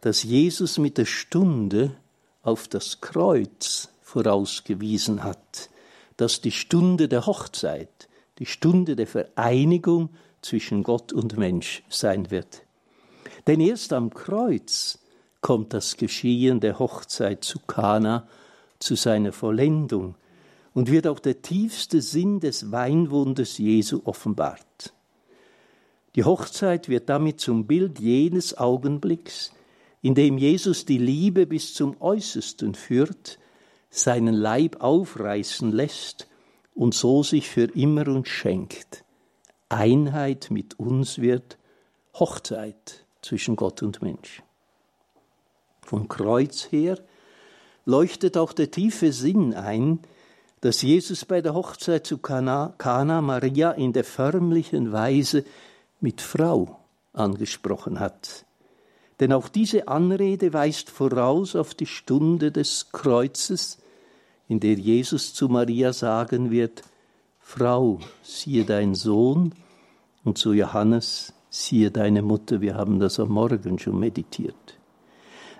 [0.00, 1.96] dass Jesus mit der Stunde
[2.42, 5.70] auf das Kreuz vorausgewiesen hat,
[6.16, 10.10] dass die Stunde der Hochzeit, die Stunde der Vereinigung
[10.42, 12.62] zwischen Gott und Mensch sein wird.
[13.46, 14.98] Denn erst am Kreuz
[15.40, 18.26] kommt das Geschehen der Hochzeit zu Kana
[18.78, 20.14] zu seiner Vollendung
[20.72, 24.92] und wird auch der tiefste Sinn des Weinwunders Jesu offenbart.
[26.14, 29.52] Die Hochzeit wird damit zum Bild jenes Augenblicks,
[30.00, 33.38] in dem Jesus die Liebe bis zum Äußersten führt,
[33.94, 36.26] seinen Leib aufreißen lässt
[36.74, 39.04] und so sich für immer uns schenkt.
[39.68, 41.58] Einheit mit uns wird
[42.14, 44.42] Hochzeit zwischen Gott und Mensch.
[45.82, 46.98] Vom Kreuz her
[47.84, 50.00] leuchtet auch der tiefe Sinn ein,
[50.60, 55.44] dass Jesus bei der Hochzeit zu Kana, Kana Maria in der förmlichen Weise
[56.00, 56.80] mit Frau
[57.12, 58.44] angesprochen hat.
[59.20, 63.78] Denn auch diese Anrede weist voraus auf die Stunde des Kreuzes,
[64.54, 66.82] in der Jesus zu Maria sagen wird,
[67.40, 69.52] Frau, siehe dein Sohn,
[70.22, 74.78] und zu Johannes, siehe deine Mutter, wir haben das am Morgen schon meditiert.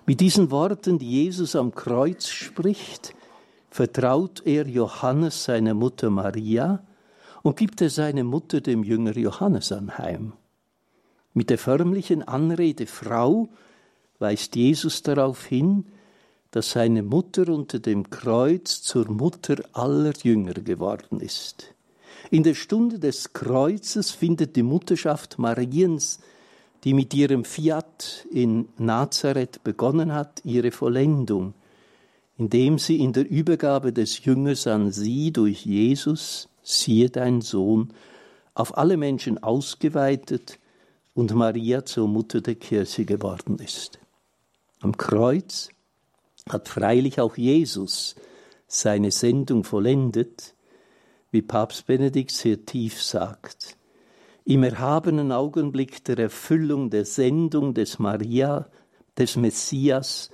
[0.07, 3.17] Mit diesen Worten, die Jesus am Kreuz spricht,
[3.69, 6.85] vertraut er Johannes seiner Mutter Maria
[7.43, 10.35] und gibt er seine Mutter dem Jünger Johannes anheim.
[11.33, 13.49] Mit der förmlichen Anrede Frau
[14.21, 15.87] weist Jesus darauf hin,
[16.55, 21.75] dass seine Mutter unter dem Kreuz zur Mutter aller Jünger geworden ist.
[22.31, 26.21] In der Stunde des Kreuzes findet die Mutterschaft Mariens
[26.85, 31.55] die mit ihrem Fiat in Nazareth begonnen hat, ihre Vollendung,
[32.37, 37.95] indem sie in der Übergabe des Jüngers an sie durch Jesus, siehe dein Sohn,
[38.53, 40.59] auf alle Menschen ausgeweitet
[41.15, 43.99] und Maria zur Mutter der Kirche geworden ist.
[44.81, 45.71] Am Kreuz
[46.49, 48.17] hat freilich auch Jesus
[48.67, 50.55] seine Sendung vollendet,
[51.31, 53.77] wie Papst Benedikt sehr tief sagt
[54.45, 58.67] im erhabenen Augenblick der Erfüllung der Sendung des Maria,
[59.17, 60.31] des Messias,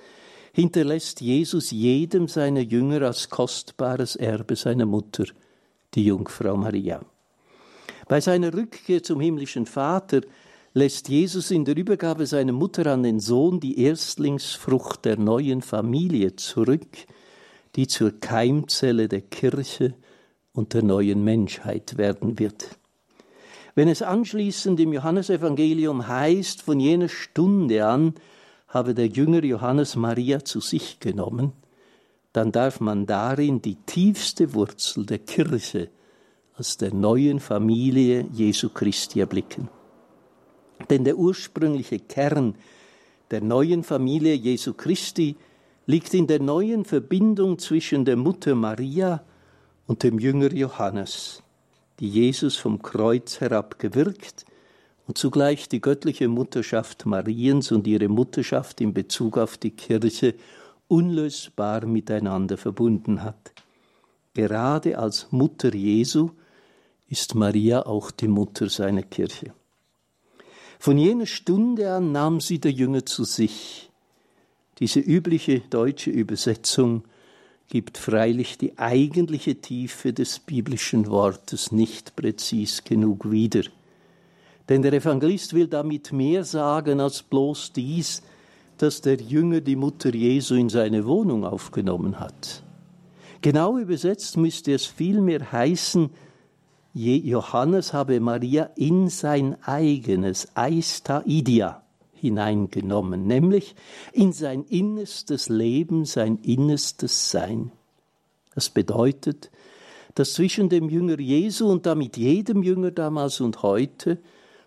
[0.53, 5.27] hinterlässt Jesus jedem seiner Jünger als kostbares Erbe seiner Mutter,
[5.95, 7.01] die Jungfrau Maria.
[8.09, 10.23] Bei seiner Rückkehr zum himmlischen Vater
[10.73, 16.37] lässt Jesus in der Übergabe seiner Mutter an den Sohn die Erstlingsfrucht der neuen Familie
[16.37, 17.07] zurück,
[17.77, 19.95] die zur Keimzelle der Kirche
[20.53, 22.79] und der neuen Menschheit werden wird.
[23.75, 28.15] Wenn es anschließend im Johannesevangelium heißt, von jener Stunde an
[28.69, 31.53] habe der Jünger Johannes Maria zu sich genommen,
[32.33, 35.89] dann darf man darin die tiefste Wurzel der Kirche
[36.55, 39.69] als der neuen Familie Jesu Christi erblicken.
[40.89, 42.55] Denn der ursprüngliche Kern
[43.31, 45.37] der neuen Familie Jesu Christi
[45.87, 49.23] liegt in der neuen Verbindung zwischen der Mutter Maria
[49.87, 51.43] und dem Jünger Johannes,
[51.99, 54.45] die Jesus vom Kreuz herab gewirkt
[55.07, 60.35] und zugleich die göttliche Mutterschaft Mariens und ihre Mutterschaft in Bezug auf die Kirche
[60.87, 63.53] unlösbar miteinander verbunden hat.
[64.35, 66.31] Gerade als Mutter Jesu
[67.09, 69.53] ist Maria auch die Mutter seiner Kirche.
[70.81, 73.91] Von jener Stunde an nahm sie der Jünger zu sich.
[74.79, 77.05] Diese übliche deutsche Übersetzung
[77.69, 83.61] gibt freilich die eigentliche Tiefe des biblischen Wortes nicht präzis genug wieder.
[84.71, 88.23] Denn der Evangelist will damit mehr sagen als bloß dies,
[88.79, 92.63] dass der Jünger die Mutter Jesu in seine Wohnung aufgenommen hat.
[93.43, 96.09] Genau übersetzt müsste es vielmehr heißen,
[96.93, 101.83] Johannes habe Maria in sein eigenes Aistaidia
[102.15, 103.75] hineingenommen, nämlich
[104.13, 107.71] in sein innerstes Leben, sein innerstes Sein.
[108.55, 109.51] Das bedeutet,
[110.15, 114.19] dass zwischen dem Jünger Jesu und damit jedem Jünger damals und heute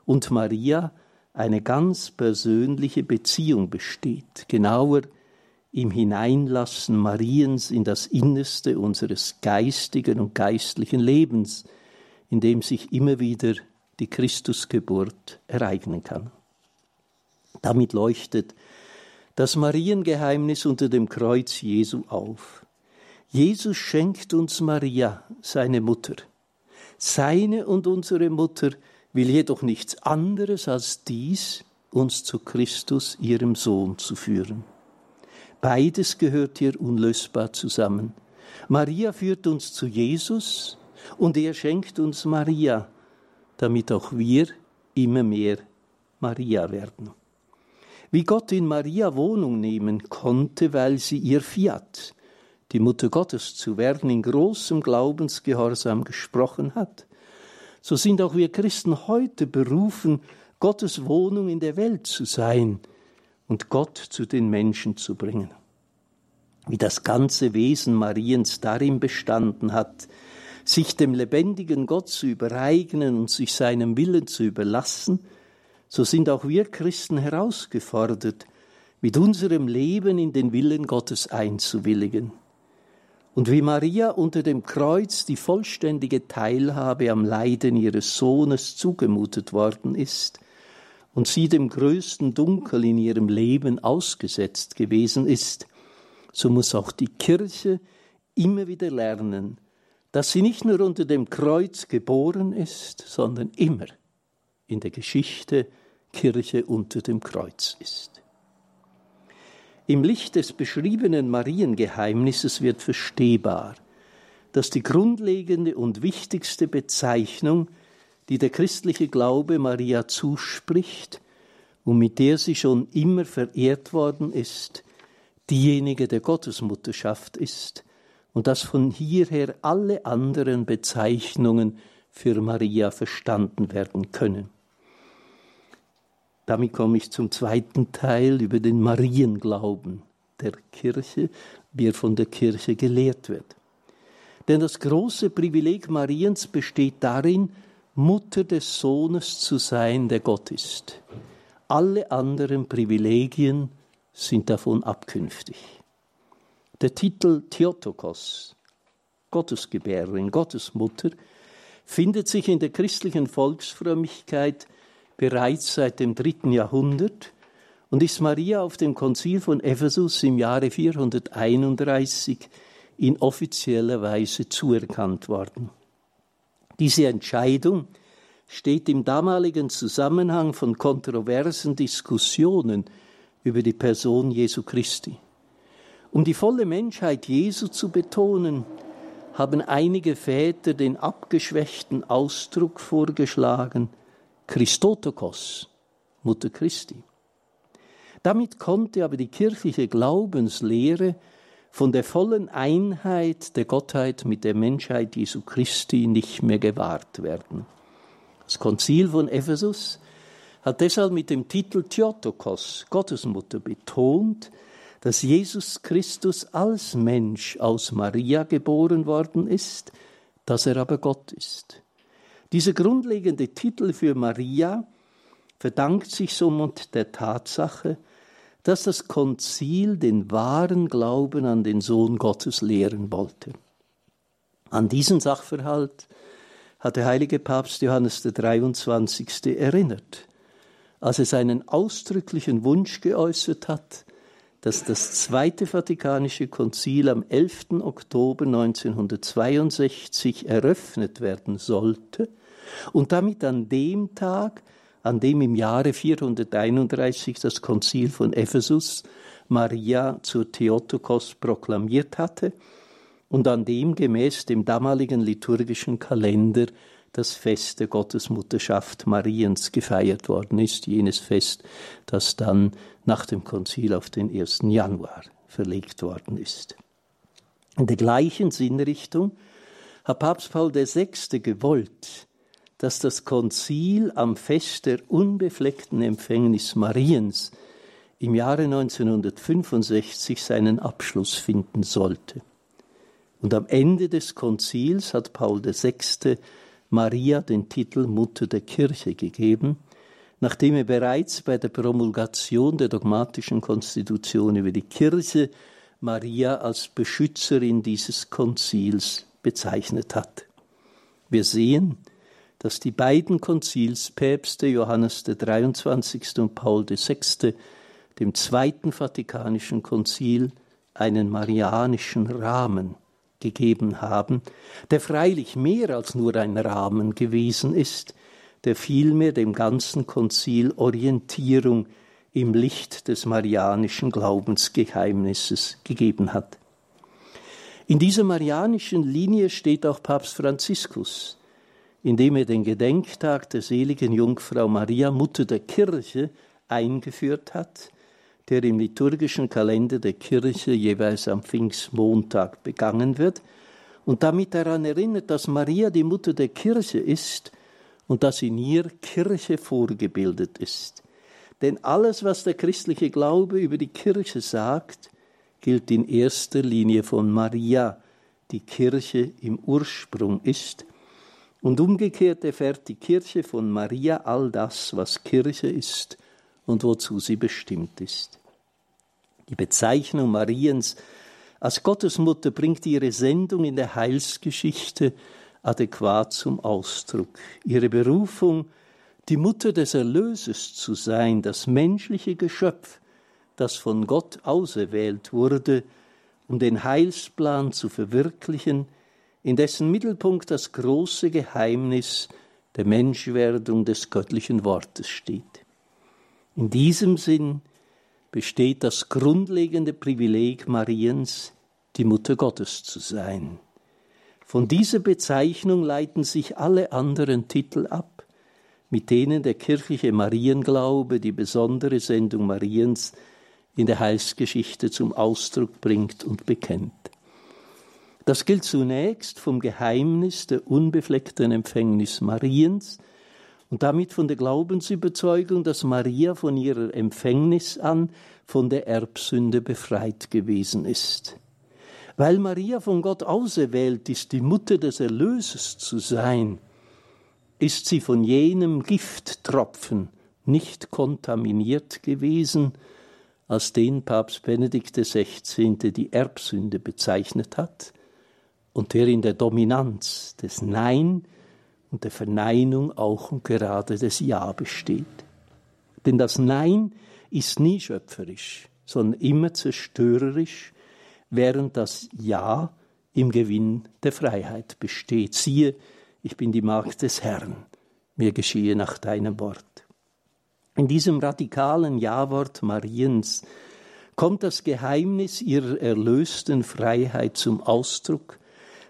[0.05, 0.93] und Maria
[1.33, 5.01] eine ganz persönliche Beziehung besteht, genauer
[5.71, 11.65] im Hineinlassen Mariens in das Innerste unseres geistigen und geistlichen Lebens,
[12.29, 13.55] in dem sich immer wieder
[13.99, 16.31] die Christusgeburt ereignen kann.
[17.62, 18.55] Damit leuchtet
[19.36, 22.65] das Mariengeheimnis unter dem Kreuz Jesu auf.
[23.29, 26.15] Jesus schenkt uns Maria, seine Mutter.
[26.97, 28.71] Seine und unsere Mutter
[29.12, 34.63] will jedoch nichts anderes als dies, uns zu Christus, ihrem Sohn, zu führen.
[35.62, 38.13] Beides gehört hier unlösbar zusammen.
[38.67, 40.77] Maria führt uns zu Jesus
[41.17, 42.87] und er schenkt uns Maria,
[43.57, 44.47] damit auch wir
[44.93, 45.57] immer mehr
[46.19, 47.11] Maria werden.
[48.11, 52.13] Wie Gott in Maria Wohnung nehmen konnte, weil sie ihr Fiat,
[52.71, 57.07] die Mutter Gottes zu werden, in großem Glaubensgehorsam gesprochen hat,
[57.81, 60.21] so sind auch wir Christen heute berufen,
[60.59, 62.79] Gottes Wohnung in der Welt zu sein
[63.47, 65.51] und Gott zu den Menschen zu bringen.
[66.67, 70.07] Wie das ganze Wesen Mariens darin bestanden hat,
[70.65, 75.19] sich dem lebendigen Gott zu übereignen und sich seinem Willen zu überlassen,
[75.88, 78.45] so sind auch wir Christen herausgefordert,
[79.02, 82.32] mit unserem Leben in den Willen Gottes einzuwilligen.
[83.36, 89.95] Und wie Maria unter dem Kreuz die vollständige Teilhabe am Leiden ihres Sohnes zugemutet worden
[89.95, 90.39] ist
[91.13, 95.67] und sie dem größten Dunkel in ihrem Leben ausgesetzt gewesen ist,
[96.32, 97.80] so muss auch die Kirche
[98.36, 99.58] immer wieder lernen,
[100.13, 103.88] dass sie nicht nur unter dem Kreuz geboren ist, sondern immer
[104.67, 105.67] in der Geschichte
[106.13, 108.21] Kirche unter dem Kreuz ist.
[109.88, 113.73] Im Licht des beschriebenen Mariengeheimnisses wird verstehbar,
[114.52, 117.69] dass die grundlegende und wichtigste Bezeichnung,
[118.30, 121.21] die der christliche Glaube Maria zuspricht
[121.86, 124.84] und mit der sie schon immer verehrt worden ist,
[125.49, 127.84] diejenige der Gottesmutterschaft ist
[128.34, 131.78] und dass von hierher alle anderen Bezeichnungen
[132.10, 134.50] für Maria verstanden werden können.
[136.46, 140.02] Damit komme ich zum zweiten Teil über den Marienglauben
[140.41, 141.30] der Kirche,
[141.72, 143.56] wie er von der Kirche gelehrt wird.
[144.48, 147.50] Denn das große Privileg Mariens besteht darin,
[147.96, 151.00] Mutter des Sohnes zu sein, der Gott ist.
[151.67, 153.69] Alle anderen Privilegien
[154.12, 155.83] sind davon abkünftig.
[156.84, 158.58] Der Titel Theotokos,
[159.32, 161.12] Gottesgebärerin, Gottesmutter,
[161.86, 164.67] findet sich in der christlichen Volksfrömmigkeit
[165.15, 167.32] bereits seit dem dritten Jahrhundert
[167.89, 172.50] und ist Maria auf dem Konzil von Ephesus im Jahre 431
[172.98, 175.69] in offizieller Weise zuerkannt worden.
[176.80, 177.88] Diese Entscheidung
[178.46, 182.84] steht im damaligen Zusammenhang von kontroversen Diskussionen
[183.46, 185.17] über die Person Jesu Christi.
[186.13, 188.65] Um die volle Menschheit Jesu zu betonen,
[189.33, 193.89] haben einige Väter den abgeschwächten Ausdruck vorgeschlagen,
[194.45, 195.69] Christotokos,
[196.21, 197.01] Mutter Christi.
[198.21, 201.15] Damit konnte aber die kirchliche Glaubenslehre
[201.71, 207.65] von der vollen Einheit der Gottheit mit der Menschheit Jesu Christi nicht mehr gewahrt werden.
[208.45, 209.99] Das Konzil von Ephesus
[210.61, 214.51] hat deshalb mit dem Titel Theotokos, Gottesmutter, betont,
[215.04, 219.91] dass Jesus Christus als Mensch aus Maria geboren worden ist,
[220.45, 221.81] dass er aber Gott ist.
[222.54, 224.87] Dieser grundlegende Titel für Maria
[225.60, 227.97] verdankt sich somit der Tatsache,
[228.63, 233.51] dass das Konzil den wahren Glauben an den Sohn Gottes lehren wollte.
[234.69, 236.08] An diesen Sachverhalt
[236.79, 239.47] hat der heilige Papst Johannes der 23.
[239.60, 240.29] erinnert,
[241.01, 244.06] als er seinen ausdrücklichen Wunsch geäußert hat,
[244.63, 247.81] dass das Zweite Vatikanische Konzil am 11.
[247.81, 252.29] Oktober 1962 eröffnet werden sollte
[252.93, 254.63] und damit an dem Tag,
[255.03, 259.03] an dem im Jahre 431 das Konzil von Ephesus
[259.49, 262.53] Maria zur Theotokos proklamiert hatte
[263.27, 266.67] und an dem gemäß dem damaligen liturgischen Kalender
[267.11, 271.63] das Fest der Gottesmutterschaft Mariens gefeiert worden ist, jenes Fest,
[272.07, 272.71] das dann
[273.06, 274.60] nach dem Konzil auf den 1.
[274.63, 276.75] Januar verlegt worden ist.
[277.77, 279.31] In der gleichen Sinnrichtung
[280.04, 281.39] hat Papst Paul VI.
[281.39, 282.27] gewollt,
[282.77, 287.51] dass das Konzil am Fest der unbefleckten Empfängnis Mariens
[288.19, 292.41] im Jahre 1965 seinen Abschluss finden sollte.
[293.41, 296.37] Und am Ende des Konzils hat Paul VI.
[296.89, 299.77] Maria den Titel Mutter der Kirche gegeben,
[300.44, 305.50] nachdem er bereits bei der Promulgation der dogmatischen Konstitution über die Kirche
[306.02, 310.44] Maria als Beschützerin dieses Konzils bezeichnet hat.
[311.29, 311.98] Wir sehen,
[312.60, 316.39] dass die beiden Konzilspäpste Johannes der 23.
[316.39, 317.54] und Paul VI.
[318.19, 320.52] dem Zweiten Vatikanischen Konzil
[320.94, 322.96] einen marianischen Rahmen
[323.39, 324.41] gegeben haben,
[324.91, 328.13] der freilich mehr als nur ein Rahmen gewesen ist,
[328.65, 331.87] der vielmehr dem ganzen Konzil Orientierung
[332.31, 336.57] im Licht des marianischen Glaubensgeheimnisses gegeben hat.
[337.87, 341.37] In dieser marianischen Linie steht auch Papst Franziskus,
[342.01, 346.29] indem er den Gedenktag der seligen Jungfrau Maria, Mutter der Kirche,
[346.67, 347.89] eingeführt hat
[348.49, 353.41] der im liturgischen Kalender der Kirche jeweils am Pfingstmontag begangen wird
[354.05, 357.51] und damit daran erinnert, dass Maria die Mutter der Kirche ist
[358.08, 361.04] und dass in ihr Kirche vorgebildet ist.
[361.62, 365.10] Denn alles, was der christliche Glaube über die Kirche sagt,
[365.62, 368.01] gilt in erster Linie von Maria,
[368.51, 370.85] die Kirche im Ursprung ist,
[371.62, 376.17] und umgekehrt erfährt die Kirche von Maria all das, was Kirche ist
[376.65, 378.37] und wozu sie bestimmt ist.
[379.47, 380.97] Die Bezeichnung Mariens
[381.62, 385.13] als Gottesmutter bringt ihre Sendung in der Heilsgeschichte
[385.63, 387.29] adäquat zum Ausdruck.
[387.63, 388.65] Ihre Berufung,
[389.29, 392.99] die Mutter des Erlöses zu sein, das menschliche Geschöpf,
[393.55, 395.83] das von Gott auserwählt wurde,
[396.47, 398.87] um den Heilsplan zu verwirklichen,
[399.41, 402.27] in dessen Mittelpunkt das große Geheimnis
[402.75, 405.43] der Menschwerdung des göttlichen Wortes steht.
[406.55, 407.61] In diesem Sinn
[408.31, 411.53] besteht das grundlegende Privileg Mariens,
[411.95, 413.59] die Mutter Gottes zu sein.
[414.54, 418.23] Von dieser Bezeichnung leiten sich alle anderen Titel ab,
[418.91, 423.13] mit denen der kirchliche Marienglaube die besondere Sendung Mariens
[423.75, 426.91] in der Heilsgeschichte zum Ausdruck bringt und bekennt.
[428.25, 432.99] Das gilt zunächst vom Geheimnis der unbefleckten Empfängnis Mariens,
[433.71, 438.12] und damit von der Glaubensüberzeugung, dass Maria von ihrer Empfängnis an
[438.45, 441.39] von der Erbsünde befreit gewesen ist.
[442.15, 446.59] Weil Maria von Gott auserwählt ist, die Mutter des Erlöses zu sein,
[447.59, 450.09] ist sie von jenem Gifttropfen
[450.45, 452.73] nicht kontaminiert gewesen,
[453.47, 455.75] als den Papst Benedikt XVI.
[455.75, 457.93] die Erbsünde bezeichnet hat
[458.73, 461.23] und der in der Dominanz des Nein
[461.91, 465.05] und der Verneinung auch und gerade des Ja besteht.
[466.05, 466.93] Denn das Nein
[467.29, 470.73] ist nie schöpferisch, sondern immer zerstörerisch,
[471.36, 472.73] während das Ja
[473.13, 475.34] im Gewinn der Freiheit besteht.
[475.34, 475.75] Siehe,
[476.21, 477.56] ich bin die Magd des Herrn,
[478.15, 479.86] mir geschehe nach deinem Wort.
[480.75, 483.44] In diesem radikalen Ja-Wort Mariens
[484.15, 488.40] kommt das Geheimnis ihrer erlösten Freiheit zum Ausdruck,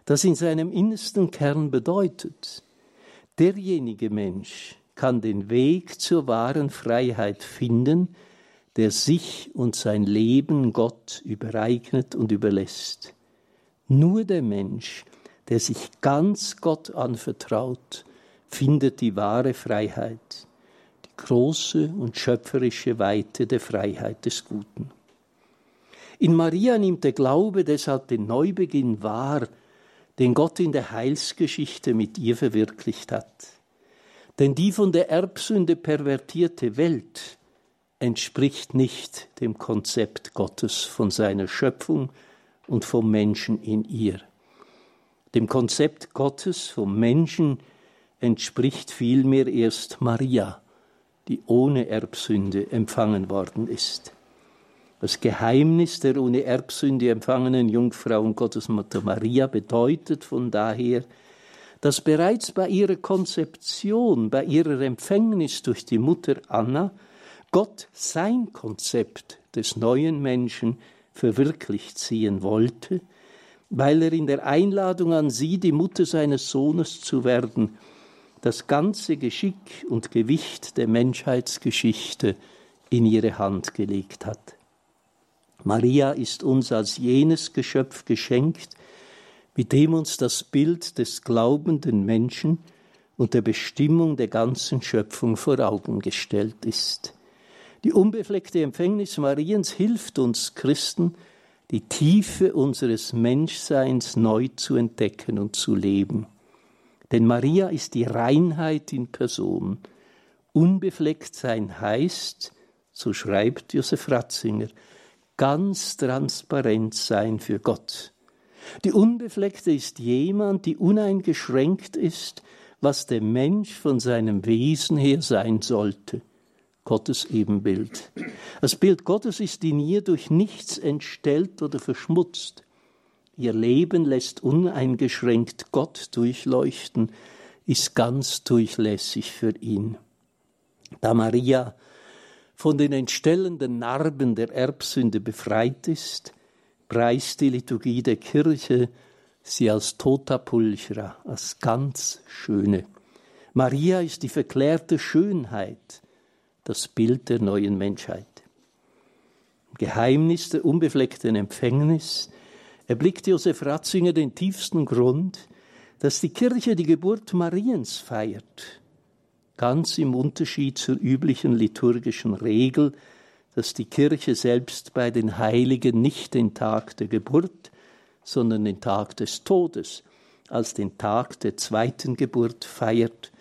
[0.06, 2.64] das in seinem innersten Kern bedeutet,
[3.40, 8.16] Derjenige Mensch kann den Weg zur wahren Freiheit finden,
[8.76, 13.14] der sich und sein Leben Gott übereignet und überlässt.
[13.88, 15.06] Nur der Mensch,
[15.50, 18.06] der sich ganz Gott anvertraut,
[18.48, 20.48] findet die wahre Freiheit,
[21.06, 24.92] die große und schöpferische Weite der Freiheit des Guten.
[26.20, 29.48] In Maria nimmt der Glaube deshalb den Neubeginn wahr,
[30.20, 33.48] den Gott in der Heilsgeschichte mit ihr verwirklicht hat.
[34.40, 37.38] Denn die von der Erbsünde pervertierte Welt
[38.04, 42.10] entspricht nicht dem Konzept Gottes von seiner Schöpfung
[42.68, 44.20] und vom Menschen in ihr.
[45.34, 47.60] Dem Konzept Gottes vom Menschen
[48.20, 50.62] entspricht vielmehr erst Maria,
[51.30, 54.14] die ohne Erbsünde empfangen worden ist.
[55.00, 61.06] Das Geheimnis der ohne Erbsünde empfangenen Jungfrau und Gottesmutter Maria bedeutet von daher,
[61.80, 66.92] dass bereits bei ihrer Konzeption, bei ihrer Empfängnis durch die Mutter Anna,
[67.54, 70.80] Gott sein Konzept des neuen Menschen
[71.14, 73.02] verwirklicht sehen wollte,
[73.70, 77.78] weil er in der Einladung an sie, die Mutter seines Sohnes zu werden,
[78.42, 82.36] das ganze Geschick und Gewicht der Menschheitsgeschichte
[82.90, 84.56] in ihre Hand gelegt hat.
[85.64, 88.70] Maria ist uns als jenes Geschöpf geschenkt,
[89.56, 92.58] mit dem uns das Bild des glaubenden Menschen
[93.16, 97.14] und der Bestimmung der ganzen Schöpfung vor Augen gestellt ist.
[97.84, 101.16] Die unbefleckte Empfängnis Mariens hilft uns Christen,
[101.72, 106.28] die Tiefe unseres Menschseins neu zu entdecken und zu leben.
[107.12, 109.80] Denn Maria ist die Reinheit in Person.
[110.54, 112.54] Unbefleckt sein heißt,
[112.92, 114.68] so schreibt Josef Ratzinger,
[115.36, 118.14] ganz transparent sein für Gott.
[118.86, 122.44] Die Unbefleckte ist jemand, die uneingeschränkt ist,
[122.80, 126.22] was der Mensch von seinem Wesen her sein sollte.
[126.86, 128.12] Gottes Ebenbild.
[128.62, 132.64] Das Bild Gottes ist in ihr durch nichts entstellt oder verschmutzt.
[133.38, 137.12] Ihr Leben lässt uneingeschränkt Gott durchleuchten,
[137.66, 139.98] ist ganz durchlässig für ihn.
[141.02, 141.76] Da Maria
[142.56, 146.34] von den entstellenden Narben der Erbsünde befreit ist,
[146.90, 148.90] preist die Liturgie der Kirche
[149.44, 152.86] sie als tota pulchra, als ganz schöne.
[153.54, 156.02] Maria ist die verklärte Schönheit,
[156.64, 158.28] das Bild der neuen Menschheit.
[159.72, 162.30] Im Geheimnis der unbefleckten Empfängnis.
[162.88, 165.48] Erblickt Josef Ratzinger den tiefsten Grund,
[166.00, 168.82] dass die Kirche die Geburt Mariens feiert?
[169.58, 172.94] Ganz im Unterschied zur üblichen liturgischen Regel,
[173.56, 177.72] dass die Kirche selbst bei den Heiligen nicht den Tag der Geburt,
[178.24, 180.04] sondern den Tag des Todes
[180.50, 183.33] als den Tag der zweiten Geburt feiert,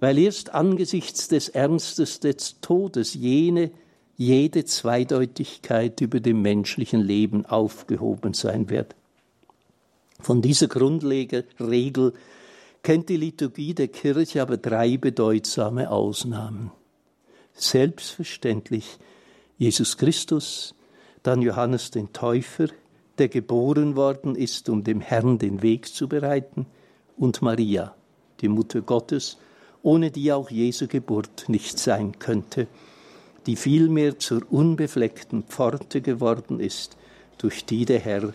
[0.00, 3.70] weil erst angesichts des Ernstes des Todes jene
[4.16, 8.96] jede Zweideutigkeit über dem menschlichen Leben aufgehoben sein wird.
[10.20, 11.44] Von dieser Grundregel
[12.82, 16.72] kennt die Liturgie der Kirche aber drei bedeutsame Ausnahmen.
[17.54, 18.98] Selbstverständlich
[19.56, 20.74] Jesus Christus,
[21.22, 22.68] dann Johannes den Täufer,
[23.18, 26.66] der geboren worden ist, um dem Herrn den Weg zu bereiten,
[27.16, 27.94] und Maria,
[28.40, 29.38] die Mutter Gottes,
[29.82, 32.66] ohne die auch Jesu Geburt nicht sein könnte,
[33.46, 36.96] die vielmehr zur unbefleckten Pforte geworden ist,
[37.38, 38.32] durch die der Herr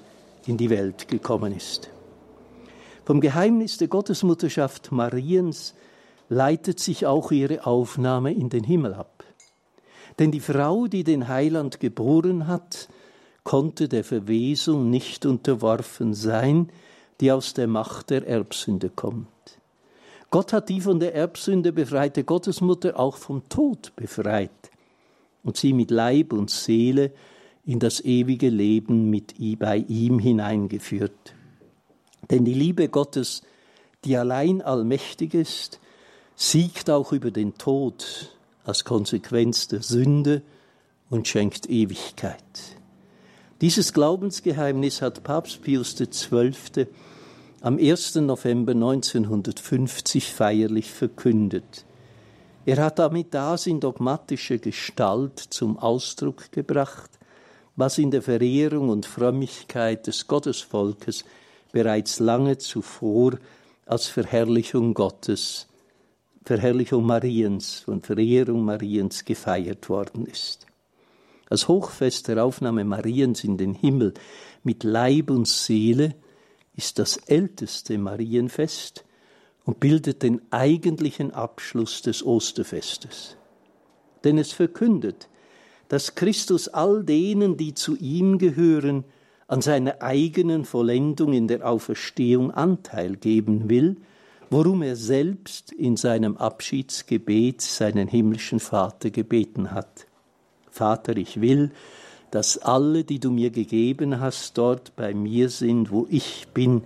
[0.48, 1.90] in die Welt gekommen ist.
[3.06, 5.74] Vom Geheimnis der Gottesmutterschaft Mariens
[6.30, 9.24] leitet sich auch ihre Aufnahme in den Himmel ab.
[10.20, 12.88] Denn die Frau, die den Heiland geboren hat,
[13.44, 16.70] konnte der Verwesung nicht unterworfen sein,
[17.20, 19.28] die aus der Macht der Erbsünde kommt.
[20.34, 24.72] Gott hat die von der Erbsünde befreite Gottesmutter auch vom Tod befreit
[25.44, 27.12] und sie mit Leib und Seele
[27.68, 31.36] in das ewige Leben mit bei ihm hineingeführt.
[32.32, 33.44] Denn die Liebe Gottes,
[34.06, 35.80] die allein allmächtig ist,
[36.36, 40.42] siegt auch über den Tod als Konsequenz der Sünde
[41.12, 42.44] und schenkt Ewigkeit.
[43.62, 46.88] Dieses Glaubensgeheimnis hat Papst Pius XII.
[47.64, 48.16] Am 1.
[48.16, 51.86] November 1950 feierlich verkündet.
[52.66, 57.10] Er hat damit das in dogmatischer Gestalt zum Ausdruck gebracht,
[57.78, 61.24] was in der Verehrung und Frömmigkeit des Gottesvolkes
[61.72, 63.40] bereits lange zuvor
[63.86, 65.68] als Verherrlichung Gottes,
[66.44, 70.68] Verherrlichung Mariens und Verehrung Mariens gefeiert worden ist.
[71.50, 74.14] Als Hochfest der Aufnahme Mariens in den Himmel
[74.64, 76.16] mit Leib und Seele
[76.76, 79.06] ist das älteste Marienfest
[79.66, 83.38] und bildet den eigentlichen Abschluss des Osterfestes.
[84.24, 85.30] Denn es verkündet,
[85.88, 89.04] dass Christus all denen, die zu ihm gehören,
[89.48, 93.98] an seiner eigenen Vollendung in der Auferstehung Anteil geben will,
[94.50, 100.08] worum er selbst in seinem Abschiedsgebet seinen himmlischen Vater gebeten hat.
[100.72, 101.72] Vater, ich will,
[102.34, 106.82] dass alle, die du mir gegeben hast, dort bei mir sind, wo ich bin.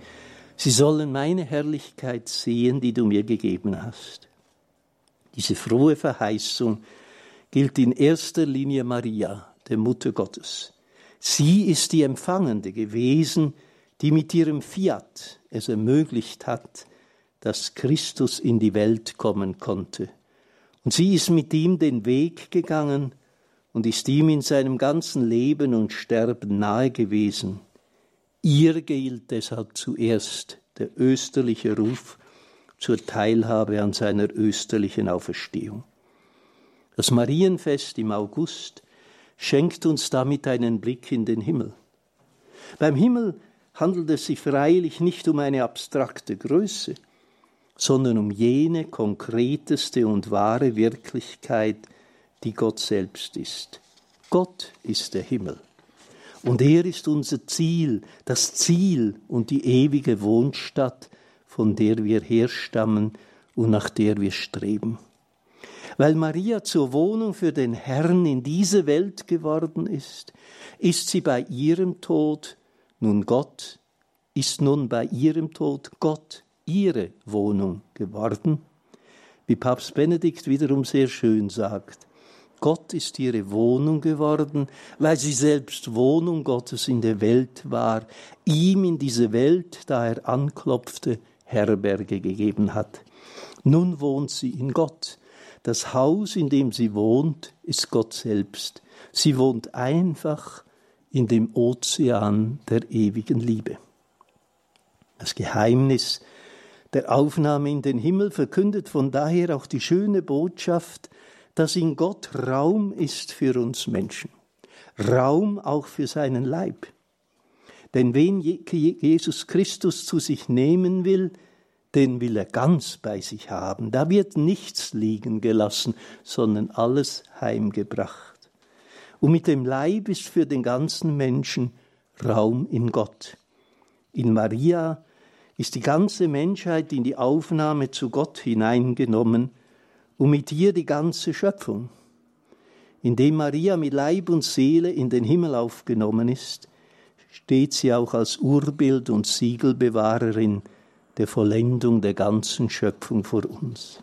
[0.58, 4.28] Sie sollen meine Herrlichkeit sehen, die du mir gegeben hast.
[5.38, 6.84] Diese frohe Verheißung
[7.50, 10.74] gilt in erster Linie Maria, der Mutter Gottes.
[11.18, 13.54] Sie ist die Empfangende gewesen,
[14.02, 16.88] die mit ihrem Fiat es ermöglicht hat,
[17.40, 20.10] dass Christus in die Welt kommen konnte.
[20.84, 23.14] Und sie ist mit ihm den Weg gegangen,
[23.78, 27.60] und ist ihm in seinem ganzen Leben und Sterben nahe gewesen.
[28.42, 32.18] Ihr gilt deshalb zuerst der österliche Ruf
[32.80, 35.84] zur Teilhabe an seiner österlichen Auferstehung.
[36.96, 38.82] Das Marienfest im August
[39.38, 41.72] schenkt uns damit einen Blick in den Himmel.
[42.80, 43.36] Beim Himmel
[43.76, 46.96] handelt es sich freilich nicht um eine abstrakte Größe,
[47.76, 51.78] sondern um jene konkreteste und wahre Wirklichkeit,
[52.44, 53.82] die Gott selbst ist.
[54.30, 55.60] Gott ist der Himmel.
[56.44, 61.10] Und er ist unser Ziel, das Ziel und die ewige Wohnstatt,
[61.46, 63.14] von der wir herstammen
[63.56, 65.00] und nach der wir streben.
[65.98, 70.32] Weil Maria zur Wohnung für den Herrn in diese Welt geworden ist,
[70.78, 72.58] ist sie bei ihrem Tod
[73.00, 73.80] nun Gott,
[74.34, 78.62] ist nun bei ihrem Tod Gott ihre Wohnung geworden,
[79.48, 82.07] wie Papst Benedikt wiederum sehr schön sagt.
[82.60, 84.68] Gott ist ihre Wohnung geworden,
[85.00, 88.08] weil sie selbst Wohnung Gottes in der Welt war,
[88.46, 93.02] ihm in diese Welt, da er anklopfte, Herberge gegeben hat.
[93.64, 95.20] Nun wohnt sie in Gott.
[95.64, 98.82] Das Haus, in dem sie wohnt, ist Gott selbst.
[99.12, 100.64] Sie wohnt einfach
[101.12, 103.78] in dem Ozean der ewigen Liebe.
[105.18, 106.22] Das Geheimnis
[106.94, 111.10] der Aufnahme in den Himmel verkündet von daher auch die schöne Botschaft,
[111.58, 114.30] dass in Gott Raum ist für uns Menschen,
[115.10, 116.86] Raum auch für seinen Leib.
[117.96, 121.32] Denn wen Jesus Christus zu sich nehmen will,
[121.96, 123.90] den will er ganz bei sich haben.
[123.90, 128.52] Da wird nichts liegen gelassen, sondern alles heimgebracht.
[129.20, 131.72] Und mit dem Leib ist für den ganzen Menschen
[132.24, 133.36] Raum in Gott.
[134.14, 135.04] In Maria
[135.58, 139.50] ist die ganze Menschheit in die Aufnahme zu Gott hineingenommen
[140.18, 141.90] und mit ihr die ganze Schöpfung.
[143.02, 146.68] Indem Maria mit Leib und Seele in den Himmel aufgenommen ist,
[147.30, 150.64] steht sie auch als Urbild und Siegelbewahrerin
[151.18, 154.02] der Vollendung der ganzen Schöpfung vor uns.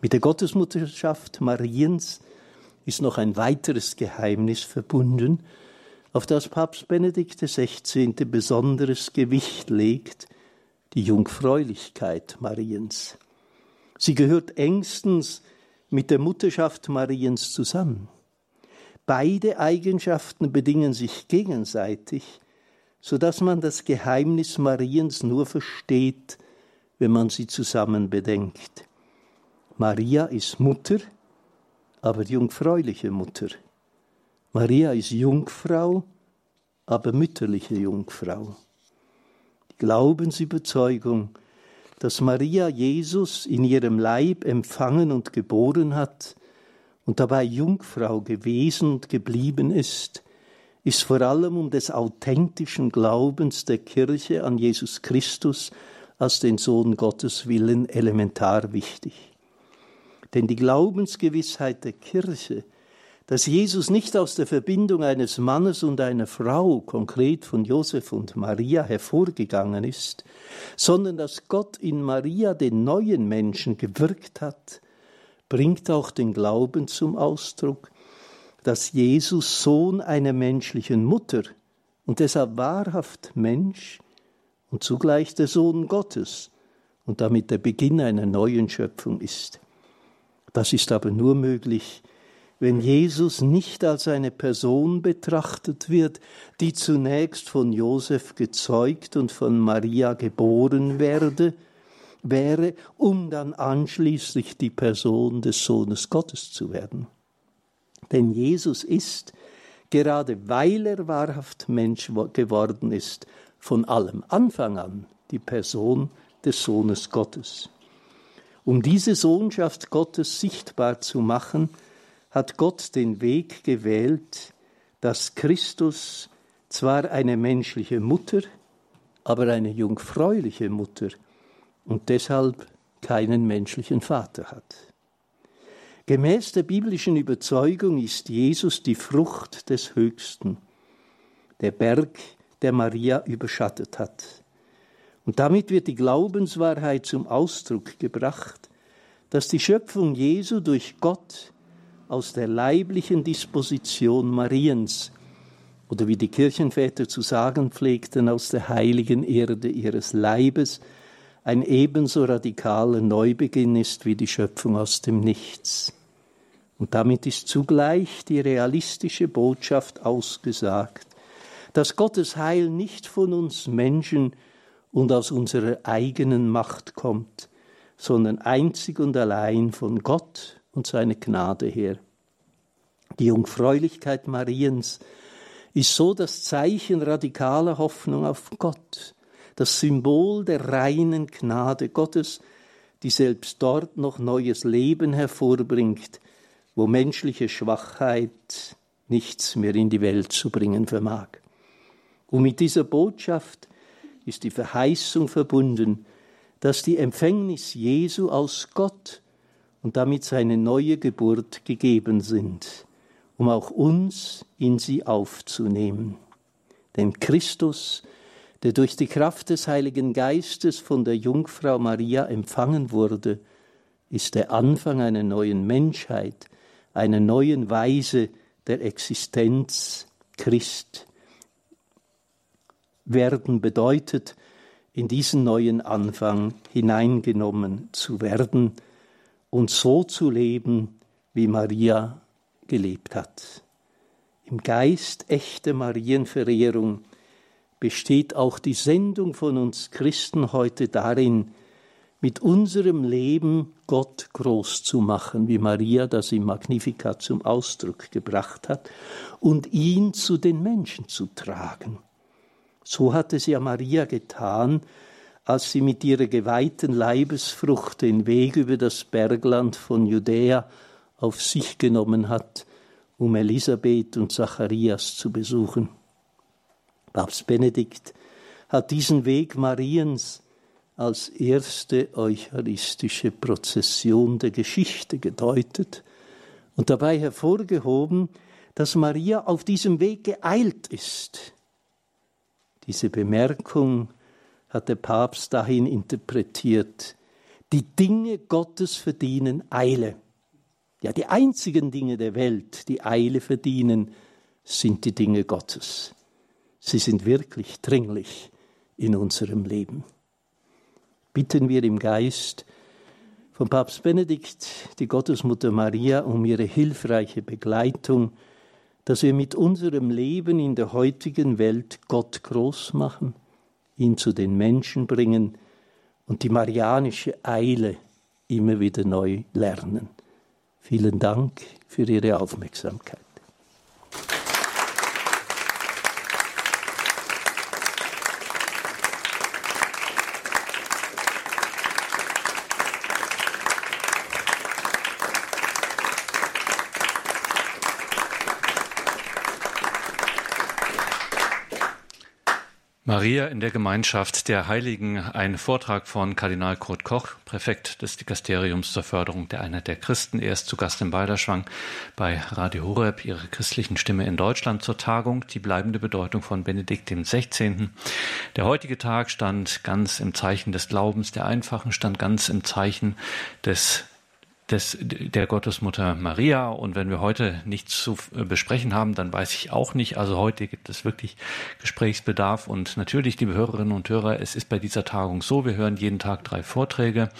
[0.00, 2.20] Mit der Gottesmutterschaft Mariens
[2.86, 5.40] ist noch ein weiteres Geheimnis verbunden,
[6.12, 8.12] auf das Papst Benedikt XVI.
[8.24, 10.28] besonderes Gewicht legt,
[10.94, 13.18] die Jungfräulichkeit Mariens.
[13.98, 15.42] Sie gehört engstens
[15.90, 18.08] mit der Mutterschaft Mariens zusammen.
[19.06, 22.40] Beide Eigenschaften bedingen sich gegenseitig,
[23.00, 26.38] so dass man das Geheimnis Mariens nur versteht,
[26.98, 28.86] wenn man sie zusammen bedenkt.
[29.76, 30.98] Maria ist Mutter,
[32.00, 33.48] aber jungfräuliche Mutter.
[34.52, 36.04] Maria ist Jungfrau,
[36.86, 38.56] aber mütterliche Jungfrau.
[39.70, 41.30] Die Glaubensüberzeugung,
[41.98, 46.36] dass Maria Jesus in ihrem Leib empfangen und geboren hat
[47.04, 50.22] und dabei Jungfrau gewesen und geblieben ist,
[50.84, 55.70] ist vor allem um des authentischen Glaubens der Kirche an Jesus Christus
[56.18, 59.32] als den Sohn Gottes willen elementar wichtig.
[60.34, 62.64] Denn die Glaubensgewissheit der Kirche
[63.28, 68.36] dass Jesus nicht aus der Verbindung eines Mannes und einer Frau, konkret von Josef und
[68.36, 70.24] Maria, hervorgegangen ist,
[70.76, 74.80] sondern dass Gott in Maria den neuen Menschen gewirkt hat,
[75.50, 77.90] bringt auch den Glauben zum Ausdruck,
[78.62, 81.42] dass Jesus Sohn einer menschlichen Mutter
[82.06, 83.98] und deshalb wahrhaft Mensch
[84.70, 86.50] und zugleich der Sohn Gottes
[87.04, 89.60] und damit der Beginn einer neuen Schöpfung ist.
[90.54, 92.02] Das ist aber nur möglich,
[92.60, 96.20] wenn Jesus nicht als eine Person betrachtet wird,
[96.60, 101.54] die zunächst von Josef gezeugt und von Maria geboren werde,
[102.22, 107.06] wäre, um dann anschließend die Person des Sohnes Gottes zu werden.
[108.10, 109.32] Denn Jesus ist,
[109.90, 113.26] gerade weil er wahrhaft Mensch geworden ist,
[113.58, 116.10] von allem Anfang an die Person
[116.44, 117.70] des Sohnes Gottes.
[118.64, 121.70] Um diese Sohnschaft Gottes sichtbar zu machen,
[122.30, 124.52] hat Gott den Weg gewählt,
[125.00, 126.28] dass Christus
[126.68, 128.42] zwar eine menschliche Mutter,
[129.24, 131.08] aber eine jungfräuliche Mutter
[131.84, 132.66] und deshalb
[133.00, 134.76] keinen menschlichen Vater hat.
[136.06, 140.56] Gemäß der biblischen Überzeugung ist Jesus die Frucht des Höchsten,
[141.60, 142.18] der Berg,
[142.62, 144.42] der Maria überschattet hat.
[145.26, 148.70] Und damit wird die Glaubenswahrheit zum Ausdruck gebracht,
[149.28, 151.52] dass die Schöpfung Jesu durch Gott
[152.08, 155.12] aus der leiblichen Disposition Mariens
[155.90, 160.80] oder wie die Kirchenväter zu sagen pflegten, aus der heiligen Erde ihres Leibes
[161.44, 165.92] ein ebenso radikaler Neubeginn ist wie die Schöpfung aus dem Nichts.
[166.78, 171.06] Und damit ist zugleich die realistische Botschaft ausgesagt,
[171.72, 174.32] dass Gottes Heil nicht von uns Menschen
[174.92, 177.48] und aus unserer eigenen Macht kommt,
[177.96, 181.98] sondern einzig und allein von Gott und seiner Gnade her.
[183.18, 185.00] Die Jungfräulichkeit Mariens
[185.74, 189.14] ist so das Zeichen radikaler Hoffnung auf Gott,
[189.56, 192.40] das Symbol der reinen Gnade Gottes,
[193.02, 196.20] die selbst dort noch neues Leben hervorbringt,
[196.74, 198.76] wo menschliche Schwachheit
[199.08, 201.28] nichts mehr in die Welt zu bringen vermag.
[202.28, 203.68] Und mit dieser Botschaft
[204.26, 206.06] ist die Verheißung verbunden,
[206.60, 209.22] dass die Empfängnis Jesu aus Gott
[209.82, 212.86] und damit seine neue Geburt gegeben sind
[213.38, 216.18] um auch uns in sie aufzunehmen.
[216.96, 218.02] Denn Christus,
[218.62, 223.38] der durch die Kraft des Heiligen Geistes von der Jungfrau Maria empfangen wurde,
[224.10, 226.48] ist der Anfang einer neuen Menschheit,
[226.92, 228.28] einer neuen Weise
[228.66, 230.06] der Existenz.
[230.36, 231.06] Christ
[233.04, 234.36] werden bedeutet,
[234.92, 238.72] in diesen neuen Anfang hineingenommen zu werden
[239.50, 241.00] und so zu leben,
[241.34, 242.20] wie Maria
[242.66, 243.62] gelebt hat.
[244.44, 247.04] Im Geist echter Marienverehrung
[247.80, 251.52] besteht auch die Sendung von uns Christen heute darin,
[252.20, 258.68] mit unserem Leben Gott groß zu machen, wie Maria das im Magnificat zum Ausdruck gebracht
[258.68, 258.90] hat,
[259.38, 261.98] und ihn zu den Menschen zu tragen.
[262.82, 264.80] So hat es ja Maria getan,
[265.48, 270.68] als sie mit ihrer geweihten Leibesfrucht den Weg über das Bergland von Judäa
[271.16, 272.66] auf sich genommen hat,
[273.16, 275.88] um Elisabeth und Zacharias zu besuchen.
[277.14, 278.12] Papst Benedikt
[278.68, 280.42] hat diesen Weg Mariens
[280.96, 286.04] als erste eucharistische Prozession der Geschichte gedeutet
[286.76, 288.28] und dabei hervorgehoben,
[288.74, 291.54] dass Maria auf diesem Weg geeilt ist.
[292.86, 294.10] Diese Bemerkung
[294.68, 297.16] hat der Papst dahin interpretiert,
[297.72, 300.16] die Dinge Gottes verdienen Eile.
[301.02, 304.12] Ja, die einzigen Dinge der Welt, die Eile verdienen,
[304.64, 306.14] sind die Dinge Gottes.
[306.80, 308.50] Sie sind wirklich dringlich
[308.96, 310.04] in unserem Leben.
[311.32, 312.66] Bitten wir im Geist
[313.52, 318.32] von Papst Benedikt die Gottesmutter Maria um ihre hilfreiche Begleitung,
[319.04, 323.34] dass wir mit unserem Leben in der heutigen Welt Gott groß machen,
[323.98, 325.58] ihn zu den Menschen bringen
[326.26, 327.96] und die marianische Eile
[328.46, 330.08] immer wieder neu lernen.
[330.80, 333.27] Vielen Dank für Ihre Aufmerksamkeit.
[353.18, 358.92] Maria in der Gemeinschaft der Heiligen, ein Vortrag von Kardinal Kurt Koch, Präfekt des Dikasteriums
[358.92, 360.38] zur Förderung der Einheit der Christen.
[360.38, 361.64] Er ist zu Gast im Balderschwang
[362.14, 367.10] bei Radio Horeb, ihre christlichen Stimme in Deutschland zur Tagung, die bleibende Bedeutung von Benedikt
[367.10, 367.88] XVI.
[368.54, 373.16] Der heutige Tag stand ganz im Zeichen des Glaubens, der Einfachen stand ganz im Zeichen
[373.64, 374.04] des
[374.70, 376.68] des, der Gottesmutter Maria.
[376.68, 380.18] Und wenn wir heute nichts zu besprechen haben, dann weiß ich auch nicht.
[380.18, 381.36] Also heute gibt es wirklich
[381.80, 382.68] Gesprächsbedarf.
[382.68, 386.18] Und natürlich, liebe Hörerinnen und Hörer, es ist bei dieser Tagung so, wir hören jeden
[386.18, 387.30] Tag drei Vorträge